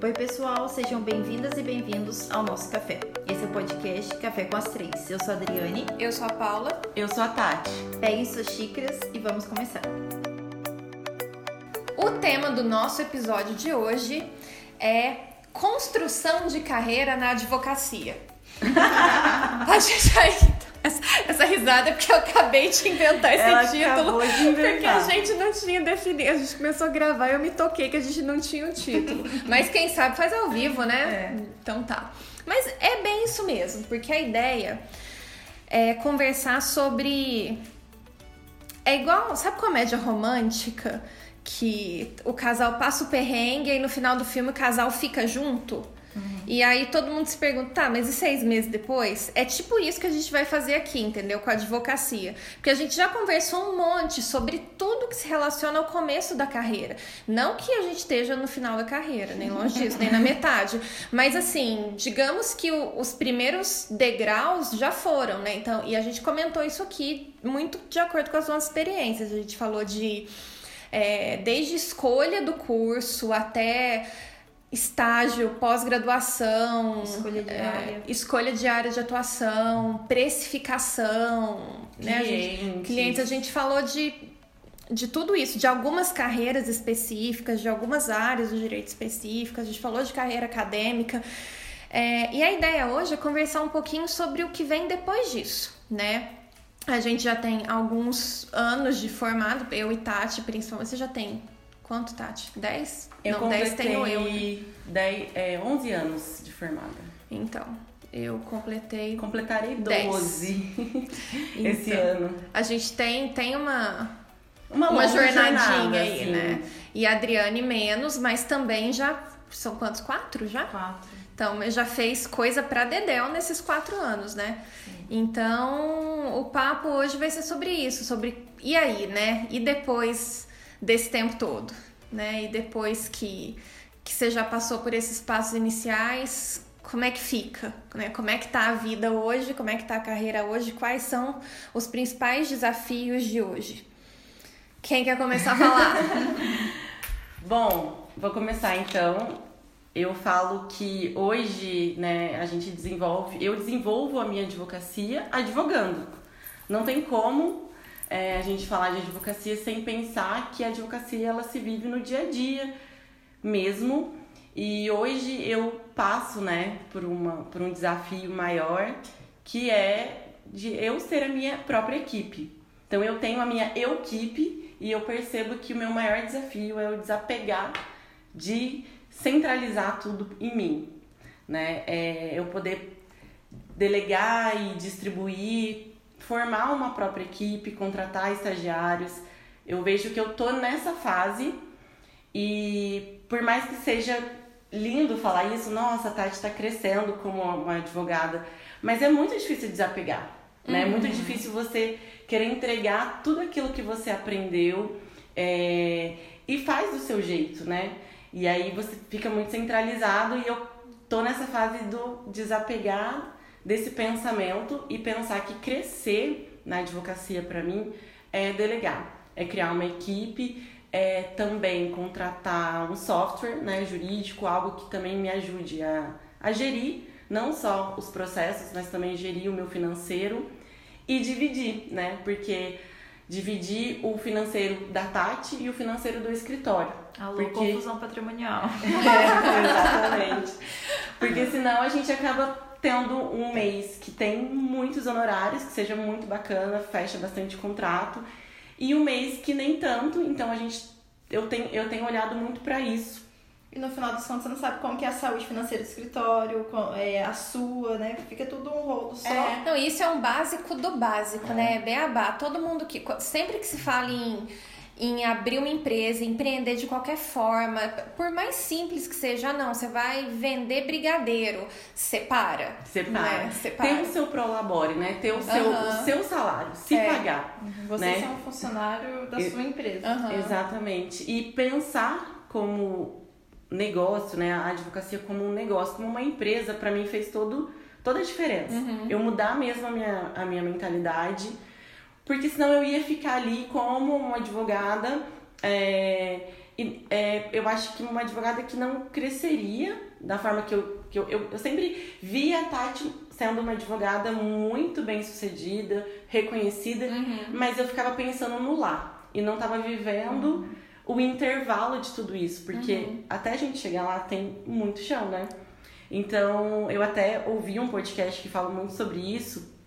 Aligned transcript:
Oi, 0.00 0.12
pessoal, 0.12 0.68
sejam 0.68 1.00
bem-vindas 1.00 1.58
e 1.58 1.62
bem-vindos 1.62 2.30
ao 2.30 2.44
nosso 2.44 2.70
café. 2.70 3.00
Esse 3.28 3.42
é 3.42 3.46
o 3.46 3.50
podcast 3.50 4.14
Café 4.18 4.44
com 4.44 4.56
as 4.56 4.66
Três. 4.66 5.10
Eu 5.10 5.18
sou 5.18 5.34
a 5.34 5.36
Adriane. 5.36 5.86
Eu 5.98 6.12
sou 6.12 6.24
a 6.24 6.32
Paula. 6.32 6.80
Eu 6.94 7.08
sou 7.08 7.24
a 7.24 7.26
Tati. 7.26 7.68
Peguem 8.00 8.24
suas 8.24 8.46
xícaras 8.46 9.00
e 9.12 9.18
vamos 9.18 9.44
começar. 9.46 9.82
O 11.96 12.12
tema 12.20 12.52
do 12.52 12.62
nosso 12.62 13.02
episódio 13.02 13.56
de 13.56 13.74
hoje 13.74 14.24
é 14.78 15.16
construção 15.52 16.46
de 16.46 16.60
carreira 16.60 17.16
na 17.16 17.30
advocacia. 17.30 18.22
a 18.62 19.78
gente 19.80 20.16
aí, 20.16 20.57
essa, 20.82 21.00
essa, 21.28 21.44
risada 21.44 21.90
é 21.90 21.92
porque 21.92 22.12
eu 22.12 22.16
acabei 22.16 22.68
de 22.68 22.88
inventar 22.88 23.34
esse 23.34 23.42
Ela 23.42 23.66
título. 23.66 24.22
Inventar. 24.22 24.72
Porque 24.72 24.86
a 24.86 25.00
gente 25.00 25.34
não 25.34 25.52
tinha 25.52 25.80
definido. 25.80 26.30
A 26.30 26.36
gente 26.36 26.56
começou 26.56 26.86
a 26.86 26.90
gravar 26.90 27.28
e 27.28 27.32
eu 27.32 27.38
me 27.38 27.50
toquei 27.50 27.88
que 27.88 27.96
a 27.96 28.00
gente 28.00 28.22
não 28.22 28.40
tinha 28.40 28.66
o 28.66 28.68
um 28.68 28.72
título. 28.72 29.24
Mas 29.46 29.68
quem 29.68 29.88
sabe 29.88 30.16
faz 30.16 30.32
ao 30.32 30.50
vivo, 30.50 30.84
né? 30.84 31.34
É. 31.36 31.42
Então 31.62 31.82
tá. 31.82 32.12
Mas 32.46 32.66
é 32.80 33.02
bem 33.02 33.24
isso 33.24 33.44
mesmo, 33.44 33.84
porque 33.84 34.12
a 34.12 34.20
ideia 34.20 34.80
é 35.66 35.94
conversar 35.94 36.62
sobre. 36.62 37.58
É 38.84 38.96
igual, 38.96 39.36
sabe 39.36 39.58
comédia 39.58 39.98
romântica? 39.98 41.02
Que 41.44 42.14
o 42.24 42.32
casal 42.32 42.78
passa 42.78 43.04
o 43.04 43.06
perrengue 43.08 43.70
e 43.70 43.78
no 43.78 43.88
final 43.88 44.16
do 44.16 44.24
filme 44.24 44.50
o 44.50 44.52
casal 44.52 44.90
fica 44.90 45.26
junto. 45.26 45.86
E 46.50 46.62
aí 46.62 46.86
todo 46.86 47.10
mundo 47.10 47.26
se 47.26 47.36
pergunta, 47.36 47.72
tá, 47.74 47.90
mas 47.90 48.08
e 48.08 48.12
seis 48.14 48.42
meses 48.42 48.70
depois? 48.70 49.30
É 49.34 49.44
tipo 49.44 49.78
isso 49.78 50.00
que 50.00 50.06
a 50.06 50.10
gente 50.10 50.32
vai 50.32 50.46
fazer 50.46 50.76
aqui, 50.76 50.98
entendeu? 50.98 51.40
Com 51.40 51.50
a 51.50 51.52
advocacia. 51.52 52.34
Porque 52.54 52.70
a 52.70 52.74
gente 52.74 52.96
já 52.96 53.06
conversou 53.06 53.70
um 53.70 53.76
monte 53.76 54.22
sobre 54.22 54.66
tudo 54.78 55.08
que 55.08 55.14
se 55.14 55.28
relaciona 55.28 55.78
ao 55.78 55.84
começo 55.84 56.34
da 56.34 56.46
carreira. 56.46 56.96
Não 57.26 57.54
que 57.54 57.70
a 57.70 57.82
gente 57.82 57.98
esteja 57.98 58.34
no 58.34 58.48
final 58.48 58.78
da 58.78 58.84
carreira, 58.84 59.34
nem 59.34 59.50
longe 59.50 59.78
disso, 59.78 59.98
nem 59.98 60.10
na 60.10 60.20
metade. 60.20 60.80
Mas 61.12 61.36
assim, 61.36 61.92
digamos 61.98 62.54
que 62.54 62.70
o, 62.72 62.98
os 62.98 63.12
primeiros 63.12 63.86
degraus 63.90 64.70
já 64.70 64.90
foram, 64.90 65.40
né? 65.40 65.54
Então, 65.54 65.86
e 65.86 65.94
a 65.94 66.00
gente 66.00 66.22
comentou 66.22 66.64
isso 66.64 66.82
aqui 66.82 67.34
muito 67.44 67.78
de 67.90 67.98
acordo 67.98 68.30
com 68.30 68.38
as 68.38 68.48
nossas 68.48 68.68
experiências. 68.68 69.30
A 69.30 69.36
gente 69.36 69.54
falou 69.54 69.84
de. 69.84 70.26
É, 70.90 71.36
desde 71.44 71.74
escolha 71.74 72.40
do 72.40 72.54
curso 72.54 73.34
até 73.34 74.10
estágio, 74.70 75.56
pós-graduação, 75.58 77.02
escolha 77.02 77.42
de 77.42 77.50
é, 77.50 77.66
área, 77.66 78.02
escolha 78.06 78.52
de 78.52 78.66
área 78.66 78.90
de 78.90 79.00
atuação, 79.00 80.04
precificação, 80.06 81.88
clientes. 81.98 82.06
né? 82.06 82.18
A 82.18 82.24
gente, 82.24 82.86
clientes, 82.86 83.20
a 83.20 83.24
gente 83.24 83.50
falou 83.50 83.80
de, 83.80 84.12
de 84.90 85.08
tudo 85.08 85.34
isso, 85.34 85.58
de 85.58 85.66
algumas 85.66 86.12
carreiras 86.12 86.68
específicas, 86.68 87.60
de 87.60 87.68
algumas 87.68 88.10
áreas 88.10 88.50
do 88.50 88.58
direito 88.58 88.88
específicas, 88.88 89.64
a 89.64 89.66
gente 89.66 89.80
falou 89.80 90.04
de 90.04 90.12
carreira 90.12 90.44
acadêmica. 90.44 91.22
É, 91.90 92.34
e 92.34 92.42
a 92.42 92.52
ideia 92.52 92.86
hoje 92.88 93.14
é 93.14 93.16
conversar 93.16 93.62
um 93.62 93.70
pouquinho 93.70 94.06
sobre 94.06 94.44
o 94.44 94.50
que 94.50 94.64
vem 94.64 94.86
depois 94.86 95.32
disso, 95.32 95.74
né? 95.90 96.32
A 96.86 97.00
gente 97.00 97.22
já 97.22 97.36
tem 97.36 97.62
alguns 97.66 98.46
anos 98.52 98.98
de 98.98 99.08
formado, 99.08 99.66
eu 99.74 99.90
e 99.90 99.96
Tati, 99.96 100.42
principalmente, 100.42 100.88
você 100.88 100.96
já 100.96 101.08
tem 101.08 101.42
Quanto, 101.88 102.14
Tati? 102.14 102.52
10? 102.54 103.10
Eu 103.24 103.40
Não, 103.40 103.48
10 103.48 103.72
tenho 103.72 104.06
eu. 104.06 104.20
Né? 104.20 104.62
10, 104.86 105.30
é, 105.34 105.58
11 105.58 105.90
anos 105.90 106.42
de 106.44 106.52
formada. 106.52 106.86
Então, 107.30 107.64
eu 108.12 108.38
completei. 108.40 109.16
Completarei 109.16 109.74
12 109.76 111.08
esse 111.56 111.90
então, 111.90 112.00
ano. 112.00 112.36
A 112.52 112.60
gente 112.60 112.92
tem, 112.92 113.32
tem 113.32 113.56
uma. 113.56 114.10
Uma, 114.70 114.90
uma 114.90 115.08
jornadinha 115.08 115.58
jornada, 115.58 115.96
aí, 115.96 116.22
assim. 116.22 116.30
né? 116.30 116.62
E 116.94 117.06
a 117.06 117.12
Adriane 117.12 117.62
menos, 117.62 118.18
mas 118.18 118.44
também 118.44 118.92
já. 118.92 119.18
São 119.50 119.76
quantos? 119.76 120.02
Quatro 120.02 120.46
já? 120.46 120.64
Quatro. 120.64 121.08
Então, 121.34 121.70
já 121.70 121.86
fez 121.86 122.26
coisa 122.26 122.62
pra 122.62 122.84
Dedéu 122.84 123.30
nesses 123.30 123.62
quatro 123.62 123.96
anos, 123.96 124.34
né? 124.34 124.62
Sim. 124.84 125.06
Então, 125.08 126.38
o 126.38 126.44
papo 126.46 126.88
hoje 126.88 127.16
vai 127.16 127.30
ser 127.30 127.42
sobre 127.42 127.70
isso, 127.70 128.04
sobre. 128.04 128.46
E 128.60 128.76
aí, 128.76 129.06
né? 129.06 129.46
E 129.48 129.58
depois 129.58 130.47
desse 130.80 131.10
tempo 131.10 131.36
todo, 131.36 131.72
né? 132.10 132.44
E 132.44 132.48
depois 132.48 133.08
que, 133.08 133.56
que 134.04 134.12
você 134.12 134.30
já 134.30 134.44
passou 134.44 134.78
por 134.78 134.94
esses 134.94 135.20
passos 135.20 135.54
iniciais, 135.54 136.64
como 136.82 137.04
é 137.04 137.10
que 137.10 137.20
fica? 137.20 137.74
Né? 137.94 138.08
Como 138.10 138.30
é 138.30 138.38
que 138.38 138.48
tá 138.48 138.68
a 138.68 138.74
vida 138.74 139.12
hoje? 139.12 139.52
Como 139.52 139.68
é 139.68 139.76
que 139.76 139.84
tá 139.84 139.96
a 139.96 140.00
carreira 140.00 140.44
hoje? 140.44 140.72
Quais 140.72 141.02
são 141.02 141.40
os 141.74 141.86
principais 141.86 142.48
desafios 142.48 143.24
de 143.24 143.42
hoje? 143.42 143.86
Quem 144.80 145.04
quer 145.04 145.18
começar 145.18 145.52
a 145.52 145.56
falar? 145.56 145.96
Bom, 147.46 148.08
vou 148.16 148.30
começar 148.30 148.76
então. 148.76 149.42
Eu 149.94 150.14
falo 150.14 150.66
que 150.68 151.12
hoje, 151.14 151.94
né, 151.98 152.40
a 152.40 152.46
gente 152.46 152.70
desenvolve, 152.70 153.42
eu 153.44 153.56
desenvolvo 153.56 154.18
a 154.18 154.24
minha 154.24 154.44
advocacia 154.44 155.26
advogando. 155.32 156.06
Não 156.68 156.84
tem 156.84 157.02
como 157.02 157.67
é, 158.10 158.38
a 158.38 158.42
gente 158.42 158.66
falar 158.66 158.90
de 158.90 158.98
advocacia 158.98 159.56
sem 159.56 159.82
pensar 159.82 160.50
que 160.50 160.64
a 160.64 160.68
advocacia 160.68 161.28
ela 161.28 161.42
se 161.42 161.58
vive 161.58 161.88
no 161.88 162.00
dia 162.00 162.22
a 162.22 162.30
dia 162.30 162.74
mesmo. 163.42 164.14
E 164.54 164.90
hoje 164.90 165.48
eu 165.48 165.80
passo, 165.94 166.40
né, 166.40 166.78
por, 166.90 167.04
uma, 167.04 167.44
por 167.44 167.62
um 167.62 167.72
desafio 167.72 168.30
maior 168.30 168.94
que 169.44 169.70
é 169.70 170.32
de 170.46 170.74
eu 170.74 170.98
ser 171.00 171.22
a 171.22 171.28
minha 171.28 171.58
própria 171.58 171.96
equipe. 171.96 172.52
Então 172.86 173.04
eu 173.04 173.18
tenho 173.18 173.40
a 173.40 173.46
minha 173.46 173.72
eu-equipe 173.76 174.74
e 174.80 174.90
eu 174.90 175.00
percebo 175.02 175.58
que 175.58 175.72
o 175.72 175.76
meu 175.76 175.90
maior 175.90 176.24
desafio 176.24 176.78
é 176.78 176.90
o 176.90 176.98
desapegar 176.98 177.72
de 178.34 178.84
centralizar 179.10 180.00
tudo 180.00 180.30
em 180.40 180.56
mim, 180.56 180.88
né? 181.46 181.82
É 181.86 182.32
eu 182.34 182.46
poder 182.46 182.98
delegar 183.76 184.56
e 184.60 184.74
distribuir 184.74 185.97
formar 186.28 186.74
uma 186.74 186.90
própria 186.90 187.24
equipe, 187.24 187.70
contratar 187.70 188.30
estagiários. 188.30 189.14
Eu 189.66 189.82
vejo 189.82 190.10
que 190.10 190.20
eu 190.20 190.34
tô 190.34 190.52
nessa 190.52 190.92
fase 190.92 191.54
e 192.34 193.22
por 193.30 193.40
mais 193.40 193.64
que 193.64 193.76
seja 193.76 194.16
lindo 194.70 195.16
falar 195.16 195.44
isso, 195.54 195.70
nossa, 195.70 196.08
a 196.08 196.10
Tati 196.10 196.34
está 196.34 196.50
crescendo 196.50 197.14
como 197.14 197.40
uma 197.40 197.76
advogada, 197.76 198.46
mas 198.82 199.00
é 199.00 199.08
muito 199.08 199.34
difícil 199.34 199.70
desapegar, 199.70 200.30
uhum. 200.66 200.72
né? 200.72 200.82
É 200.82 200.84
muito 200.84 201.06
uhum. 201.06 201.10
difícil 201.10 201.50
você 201.50 201.98
querer 202.26 202.44
entregar 202.44 203.22
tudo 203.24 203.40
aquilo 203.40 203.70
que 203.70 203.80
você 203.80 204.10
aprendeu 204.10 205.00
é, 205.34 206.14
e 206.46 206.58
faz 206.58 206.90
do 206.90 206.98
seu 206.98 207.22
jeito, 207.22 207.64
né? 207.64 207.96
E 208.34 208.46
aí 208.46 208.70
você 208.72 208.94
fica 209.08 209.30
muito 209.30 209.50
centralizado 209.50 210.36
e 210.36 210.46
eu 210.46 210.66
tô 211.08 211.22
nessa 211.22 211.46
fase 211.46 211.84
do 211.84 212.24
desapegar 212.26 213.37
desse 213.68 213.90
pensamento 213.90 214.82
e 214.88 214.96
pensar 214.96 215.44
que 215.44 215.52
crescer 215.56 216.58
na 216.64 216.78
advocacia 216.78 217.42
para 217.42 217.62
mim 217.62 217.92
é 218.32 218.50
delegar, 218.54 219.28
é 219.36 219.44
criar 219.44 219.72
uma 219.72 219.84
equipe, 219.84 220.66
é 220.90 221.20
também 221.36 221.90
contratar 221.90 222.90
um 222.90 222.96
software 222.96 223.56
né, 223.56 223.84
jurídico, 223.84 224.46
algo 224.46 224.70
que 224.80 224.90
também 224.90 225.18
me 225.18 225.28
ajude 225.28 225.82
a, 225.82 226.14
a 226.40 226.50
gerir 226.50 227.02
não 227.28 227.52
só 227.52 227.94
os 227.98 228.06
processos, 228.06 228.70
mas 228.72 228.90
também 228.90 229.18
gerir 229.18 229.50
o 229.50 229.52
meu 229.52 229.66
financeiro 229.66 230.50
e 231.06 231.20
dividir, 231.20 231.88
né? 231.92 232.20
Porque 232.24 232.78
dividir 233.28 234.00
o 234.02 234.16
financeiro 234.16 234.86
da 234.86 235.04
Tati 235.04 235.62
e 235.62 235.68
o 235.68 235.74
financeiro 235.74 236.20
do 236.20 236.32
escritório. 236.32 236.92
Alô, 237.20 237.34
porque... 237.34 237.72
confusão 237.72 237.98
patrimonial. 237.98 238.62
É, 238.80 240.24
exatamente. 240.24 240.52
Porque 241.18 241.44
senão 241.46 241.82
a 241.82 241.88
gente 241.90 242.10
acaba 242.10 242.67
tendo 242.80 243.14
um 243.14 243.52
mês 243.52 243.98
que 244.00 244.10
tem 244.10 244.42
muitos 244.42 245.06
honorários, 245.06 245.64
que 245.64 245.72
seja 245.72 245.96
muito 245.96 246.26
bacana, 246.26 246.78
fecha 246.80 247.18
bastante 247.18 247.56
contrato, 247.56 248.22
e 248.78 248.94
um 248.94 249.02
mês 249.02 249.40
que 249.40 249.52
nem 249.54 249.78
tanto, 249.78 250.20
então 250.22 250.50
a 250.50 250.54
gente 250.54 250.98
eu 251.30 251.46
tenho, 251.46 251.66
eu 251.66 251.88
tenho 251.88 252.06
olhado 252.06 252.34
muito 252.34 252.60
para 252.60 252.80
isso. 252.80 253.26
E 253.70 253.78
no 253.78 253.90
final 253.90 254.14
dos 254.14 254.26
contos 254.26 254.44
você 254.44 254.48
não 254.48 254.56
sabe 254.56 254.80
como 254.80 254.96
que 254.96 255.04
é 255.04 255.08
a 255.08 255.12
saúde 255.12 255.46
financeira 255.46 255.84
do 255.84 255.86
escritório, 255.86 256.66
é, 256.96 257.22
a 257.22 257.34
sua, 257.34 257.98
né? 257.98 258.16
Fica 258.26 258.46
tudo 258.46 258.70
um 258.70 258.80
rolo 258.80 259.14
só. 259.14 259.28
É, 259.28 259.62
não, 259.64 259.76
isso 259.76 260.02
é 260.02 260.08
um 260.08 260.22
básico 260.22 260.74
do 260.74 260.96
básico, 260.96 261.52
é. 261.52 261.54
né? 261.54 261.78
Beabá. 261.80 262.32
Todo 262.32 262.58
mundo 262.60 262.86
que. 262.86 263.04
Sempre 263.20 263.58
que 263.58 263.66
se 263.66 263.76
fala 263.76 264.10
em 264.10 264.48
em 264.98 265.24
abrir 265.24 265.58
uma 265.58 265.68
empresa, 265.68 266.24
empreender 266.24 266.74
de 266.74 266.86
qualquer 266.86 267.16
forma, 267.16 267.80
por 268.16 268.30
mais 268.30 268.56
simples 268.56 269.06
que 269.06 269.14
seja, 269.14 269.52
não, 269.52 269.72
você 269.72 269.86
vai 269.86 270.24
vender 270.26 270.86
brigadeiro, 270.86 271.66
separa. 271.94 272.76
Separa. 272.84 273.44
Né? 273.44 273.50
separa. 273.52 273.88
Tem 273.88 274.02
o 274.02 274.06
seu 274.06 274.26
prolabore, 274.26 274.94
né? 274.94 275.18
Ter 275.22 275.32
o 275.32 275.42
seu, 275.42 275.64
uhum. 275.64 275.88
o 275.88 276.04
seu 276.04 276.24
salário, 276.24 276.72
se 276.74 276.96
é. 276.96 277.06
pagar. 277.06 277.58
Você 277.88 278.04
né? 278.04 278.22
é 278.24 278.28
um 278.28 278.38
funcionário 278.38 279.30
da 279.30 279.40
sua 279.40 279.62
empresa. 279.62 280.08
Uhum. 280.08 280.38
Exatamente. 280.38 281.30
E 281.30 281.52
pensar 281.52 282.46
como 282.48 283.28
negócio, 283.70 284.36
né? 284.36 284.52
A 284.52 284.68
advocacia 284.68 285.20
como 285.20 285.44
um 285.44 285.52
negócio, 285.52 285.94
como 285.94 286.08
uma 286.08 286.22
empresa, 286.22 286.74
para 286.74 286.90
mim 286.90 287.06
fez 287.06 287.30
todo, 287.30 287.70
toda 288.02 288.18
a 288.18 288.22
diferença. 288.22 288.74
Uhum. 288.74 289.06
Eu 289.08 289.20
mudar 289.20 289.56
mesmo 289.56 289.86
a 289.86 289.90
minha, 289.90 290.32
a 290.34 290.44
minha 290.44 290.62
mentalidade 290.62 291.50
porque 292.28 292.48
senão 292.48 292.72
eu 292.74 292.84
ia 292.84 293.02
ficar 293.02 293.38
ali 293.38 293.66
como 293.72 294.14
uma 294.14 294.36
advogada 294.36 295.22
é, 295.60 296.50
é, 297.10 297.48
eu 297.52 297.68
acho 297.68 297.96
que 297.96 298.02
uma 298.04 298.20
advogada 298.20 298.62
que 298.62 298.76
não 298.76 299.06
cresceria 299.06 300.00
da 300.20 300.38
forma 300.38 300.62
que 300.62 300.74
eu, 300.74 301.04
que 301.10 301.18
eu, 301.18 301.28
eu, 301.28 301.48
eu 301.50 301.58
sempre 301.58 302.14
via 302.22 302.60
a 302.60 302.64
Tati 302.64 303.10
sendo 303.30 303.60
uma 303.60 303.72
advogada 303.72 304.32
muito 304.32 305.02
bem 305.02 305.22
sucedida, 305.22 306.06
reconhecida, 306.28 307.06
uhum. 307.06 307.38
mas 307.52 307.78
eu 307.78 307.86
ficava 307.86 308.14
pensando 308.14 308.60
no 308.60 308.78
lá 308.78 309.28
e 309.32 309.40
não 309.40 309.54
estava 309.54 309.78
vivendo 309.78 310.66
uhum. 311.06 311.14
o 311.16 311.20
intervalo 311.20 312.00
de 312.00 312.10
tudo 312.12 312.36
isso, 312.36 312.64
porque 312.64 312.94
uhum. 312.94 313.24
até 313.28 313.52
a 313.52 313.56
gente 313.56 313.78
chegar 313.78 314.04
lá 314.04 314.20
tem 314.20 314.58
muito 314.66 315.00
chão, 315.00 315.28
né? 315.28 315.48
Então 316.10 316.90
eu 316.90 317.02
até 317.02 317.44
ouvi 317.46 317.78
um 317.78 317.88
podcast 317.88 318.40
que 318.40 318.48
fala 318.48 318.70
muito 318.70 318.92
sobre 318.92 319.18
isso, 319.18 319.77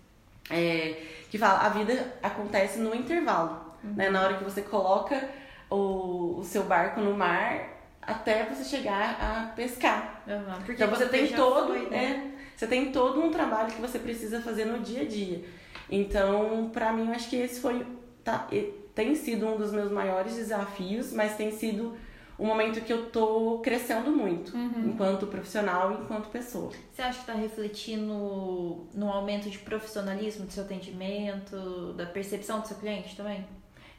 é, 0.52 1.02
que 1.30 1.38
fala 1.38 1.60
a 1.60 1.68
vida 1.70 2.14
acontece 2.22 2.78
no 2.78 2.94
intervalo, 2.94 3.74
né? 3.82 4.10
Na 4.10 4.22
hora 4.22 4.36
que 4.36 4.44
você 4.44 4.62
coloca 4.62 5.28
o, 5.70 6.38
o 6.38 6.44
seu 6.44 6.64
barco 6.64 7.00
no 7.00 7.14
mar 7.16 7.72
até 8.00 8.44
você 8.44 8.64
chegar 8.64 9.16
a 9.20 9.46
pescar. 9.54 10.22
Uhum, 10.26 10.74
então 10.74 10.90
você 10.90 11.06
tem 11.06 11.28
todo, 11.28 11.68
foi, 11.68 11.88
né? 11.88 12.32
é, 12.36 12.42
você 12.56 12.66
tem 12.66 12.92
todo 12.92 13.20
um 13.20 13.30
trabalho 13.30 13.72
que 13.72 13.80
você 13.80 13.98
precisa 13.98 14.40
fazer 14.40 14.66
no 14.66 14.80
dia 14.80 15.02
a 15.02 15.06
dia. 15.06 15.44
Então, 15.90 16.70
para 16.72 16.92
mim, 16.92 17.08
eu 17.08 17.14
acho 17.14 17.30
que 17.30 17.36
esse 17.36 17.60
foi 17.60 17.86
tá, 18.24 18.48
tem 18.94 19.14
sido 19.14 19.46
um 19.46 19.56
dos 19.56 19.72
meus 19.72 19.90
maiores 19.90 20.36
desafios, 20.36 21.12
mas 21.12 21.36
tem 21.36 21.50
sido 21.50 21.96
um 22.38 22.46
momento 22.46 22.80
que 22.80 22.92
eu 22.92 23.10
tô 23.10 23.60
crescendo 23.62 24.10
muito, 24.10 24.56
uhum. 24.56 24.90
enquanto 24.90 25.26
profissional 25.26 25.92
e 25.92 26.02
enquanto 26.02 26.28
pessoa. 26.28 26.72
Você 26.92 27.02
acha 27.02 27.18
que 27.18 27.30
está 27.30 27.34
refletindo 27.34 28.86
no 28.94 29.08
aumento 29.10 29.48
de 29.50 29.58
profissionalismo 29.58 30.46
do 30.46 30.52
seu 30.52 30.64
atendimento, 30.64 31.92
da 31.94 32.06
percepção 32.06 32.60
do 32.60 32.68
seu 32.68 32.76
cliente 32.78 33.16
também? 33.16 33.44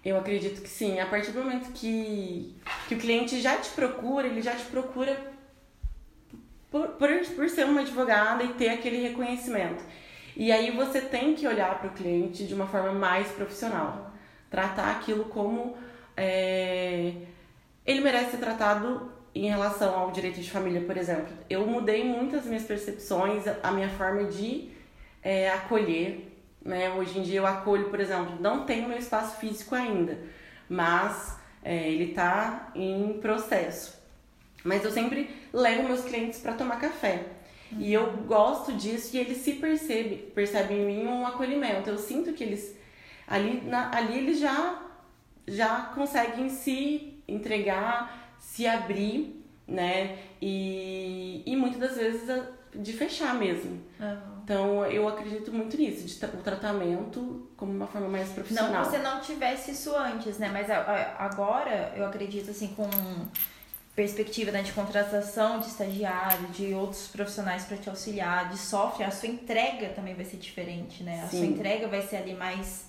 Eu 0.04 0.18
acredito 0.18 0.62
que 0.62 0.70
sim. 0.70 1.00
A 1.00 1.06
partir 1.06 1.32
do 1.32 1.40
momento 1.40 1.72
que, 1.72 2.56
que 2.88 2.96
o 2.96 2.98
cliente 2.98 3.40
já 3.40 3.58
te 3.58 3.70
procura, 3.70 4.28
ele 4.28 4.42
já 4.42 4.54
te 4.54 4.66
procura 4.66 5.34
por, 6.70 6.88
por, 6.90 7.10
por 7.10 7.50
ser 7.50 7.66
uma 7.66 7.82
advogada 7.82 8.44
e 8.44 8.50
ter 8.50 8.70
aquele 8.70 8.98
reconhecimento. 8.98 9.84
E 10.36 10.52
aí 10.52 10.72
você 10.72 11.00
tem 11.00 11.36
que 11.36 11.48
olhar 11.48 11.80
para 11.80 11.90
o 11.90 11.94
cliente 11.94 12.46
de 12.46 12.54
uma 12.54 12.68
forma 12.68 12.92
mais 12.92 13.28
profissional. 13.30 14.12
Tratar 14.50 14.92
aquilo 14.92 15.26
como 15.26 15.78
é, 16.18 17.14
ele 17.86 18.02
merece 18.02 18.32
ser 18.32 18.38
tratado 18.38 19.12
em 19.36 19.50
relação 19.50 19.98
ao 19.98 20.12
direito 20.12 20.40
de 20.40 20.50
família, 20.50 20.82
por 20.82 20.96
exemplo. 20.96 21.34
Eu 21.50 21.66
mudei 21.66 22.04
muitas 22.04 22.46
minhas 22.46 22.64
percepções, 22.64 23.44
a 23.62 23.72
minha 23.72 23.90
forma 23.90 24.26
de 24.26 24.70
é, 25.22 25.50
acolher 25.50 26.34
né? 26.64 26.94
Hoje 26.94 27.20
em 27.20 27.24
dia 27.24 27.40
eu 27.40 27.46
acolho, 27.48 27.90
por 27.90 28.00
exemplo, 28.00 28.38
não 28.40 28.66
tenho 28.66 28.88
meu 28.88 28.98
espaço 28.98 29.38
físico 29.38 29.76
ainda, 29.76 30.18
mas 30.70 31.38
é, 31.64 31.90
ele 31.90 32.12
está 32.12 32.72
em 32.74 33.20
processo. 33.22 34.02
Mas 34.64 34.84
eu 34.86 34.92
sempre 34.92 35.30
levo 35.52 35.84
meus 35.84 36.02
clientes 36.02 36.40
para 36.40 36.54
tomar 36.54 36.80
café. 36.80 37.26
E 37.78 37.92
eu 37.92 38.12
gosto 38.26 38.72
disso 38.74 39.16
e 39.16 39.20
eles 39.20 39.40
se 39.40 39.54
percebem, 39.54 40.20
percebem 40.34 40.82
em 40.82 40.86
mim 40.86 41.08
um 41.08 41.26
acolhimento. 41.26 41.90
Eu 41.90 41.98
sinto 41.98 42.32
que 42.32 42.44
eles 42.44 42.78
ali, 43.28 43.62
na, 43.66 43.94
ali 43.94 44.18
eles 44.20 44.40
já, 44.40 44.82
já 45.46 45.92
conseguem 45.94 46.50
se 46.50 47.13
entregar, 47.34 48.36
se 48.40 48.68
abrir, 48.68 49.44
né? 49.68 50.18
E, 50.42 51.44
e 51.46 51.56
muitas 51.56 51.80
das 51.80 51.98
vezes 51.98 52.30
de 52.76 52.94
fechar 52.94 53.36
mesmo. 53.36 53.82
Uhum. 54.00 54.34
Então 54.44 54.86
eu 54.86 55.08
acredito 55.08 55.52
muito 55.52 55.78
nisso, 55.78 56.06
de 56.06 56.26
o 56.26 56.42
tratamento 56.42 57.50
como 57.56 57.72
uma 57.72 57.88
forma 57.88 58.10
mais 58.10 58.30
profissional. 58.30 58.72
Não 58.72 58.82
que 58.84 58.90
você 58.90 58.98
não 58.98 59.22
tivesse 59.22 59.72
isso 59.72 59.96
antes, 59.96 60.38
né? 60.38 60.50
Mas 60.52 60.68
agora 60.70 61.94
eu 61.96 62.06
acredito 62.06 62.52
assim 62.52 62.68
com 62.70 62.90
perspectiva 63.96 64.52
né, 64.52 64.64
de 64.64 64.72
contratação 64.72 65.60
de 65.60 65.68
estagiário, 65.68 66.48
de 66.48 66.74
outros 66.74 67.08
profissionais 67.08 67.64
para 67.64 67.78
te 67.78 67.90
auxiliar, 67.90 68.50
de 68.50 68.58
software, 68.58 69.06
a 69.06 69.12
sua 69.12 69.30
entrega 69.30 69.90
também 69.90 70.16
vai 70.16 70.26
ser 70.26 70.38
diferente, 70.38 71.04
né? 71.04 71.22
A 71.24 71.28
Sim. 71.28 71.38
sua 71.38 71.46
entrega 71.46 71.88
vai 71.88 72.02
ser 72.02 72.18
ali 72.18 72.34
mais. 72.34 72.88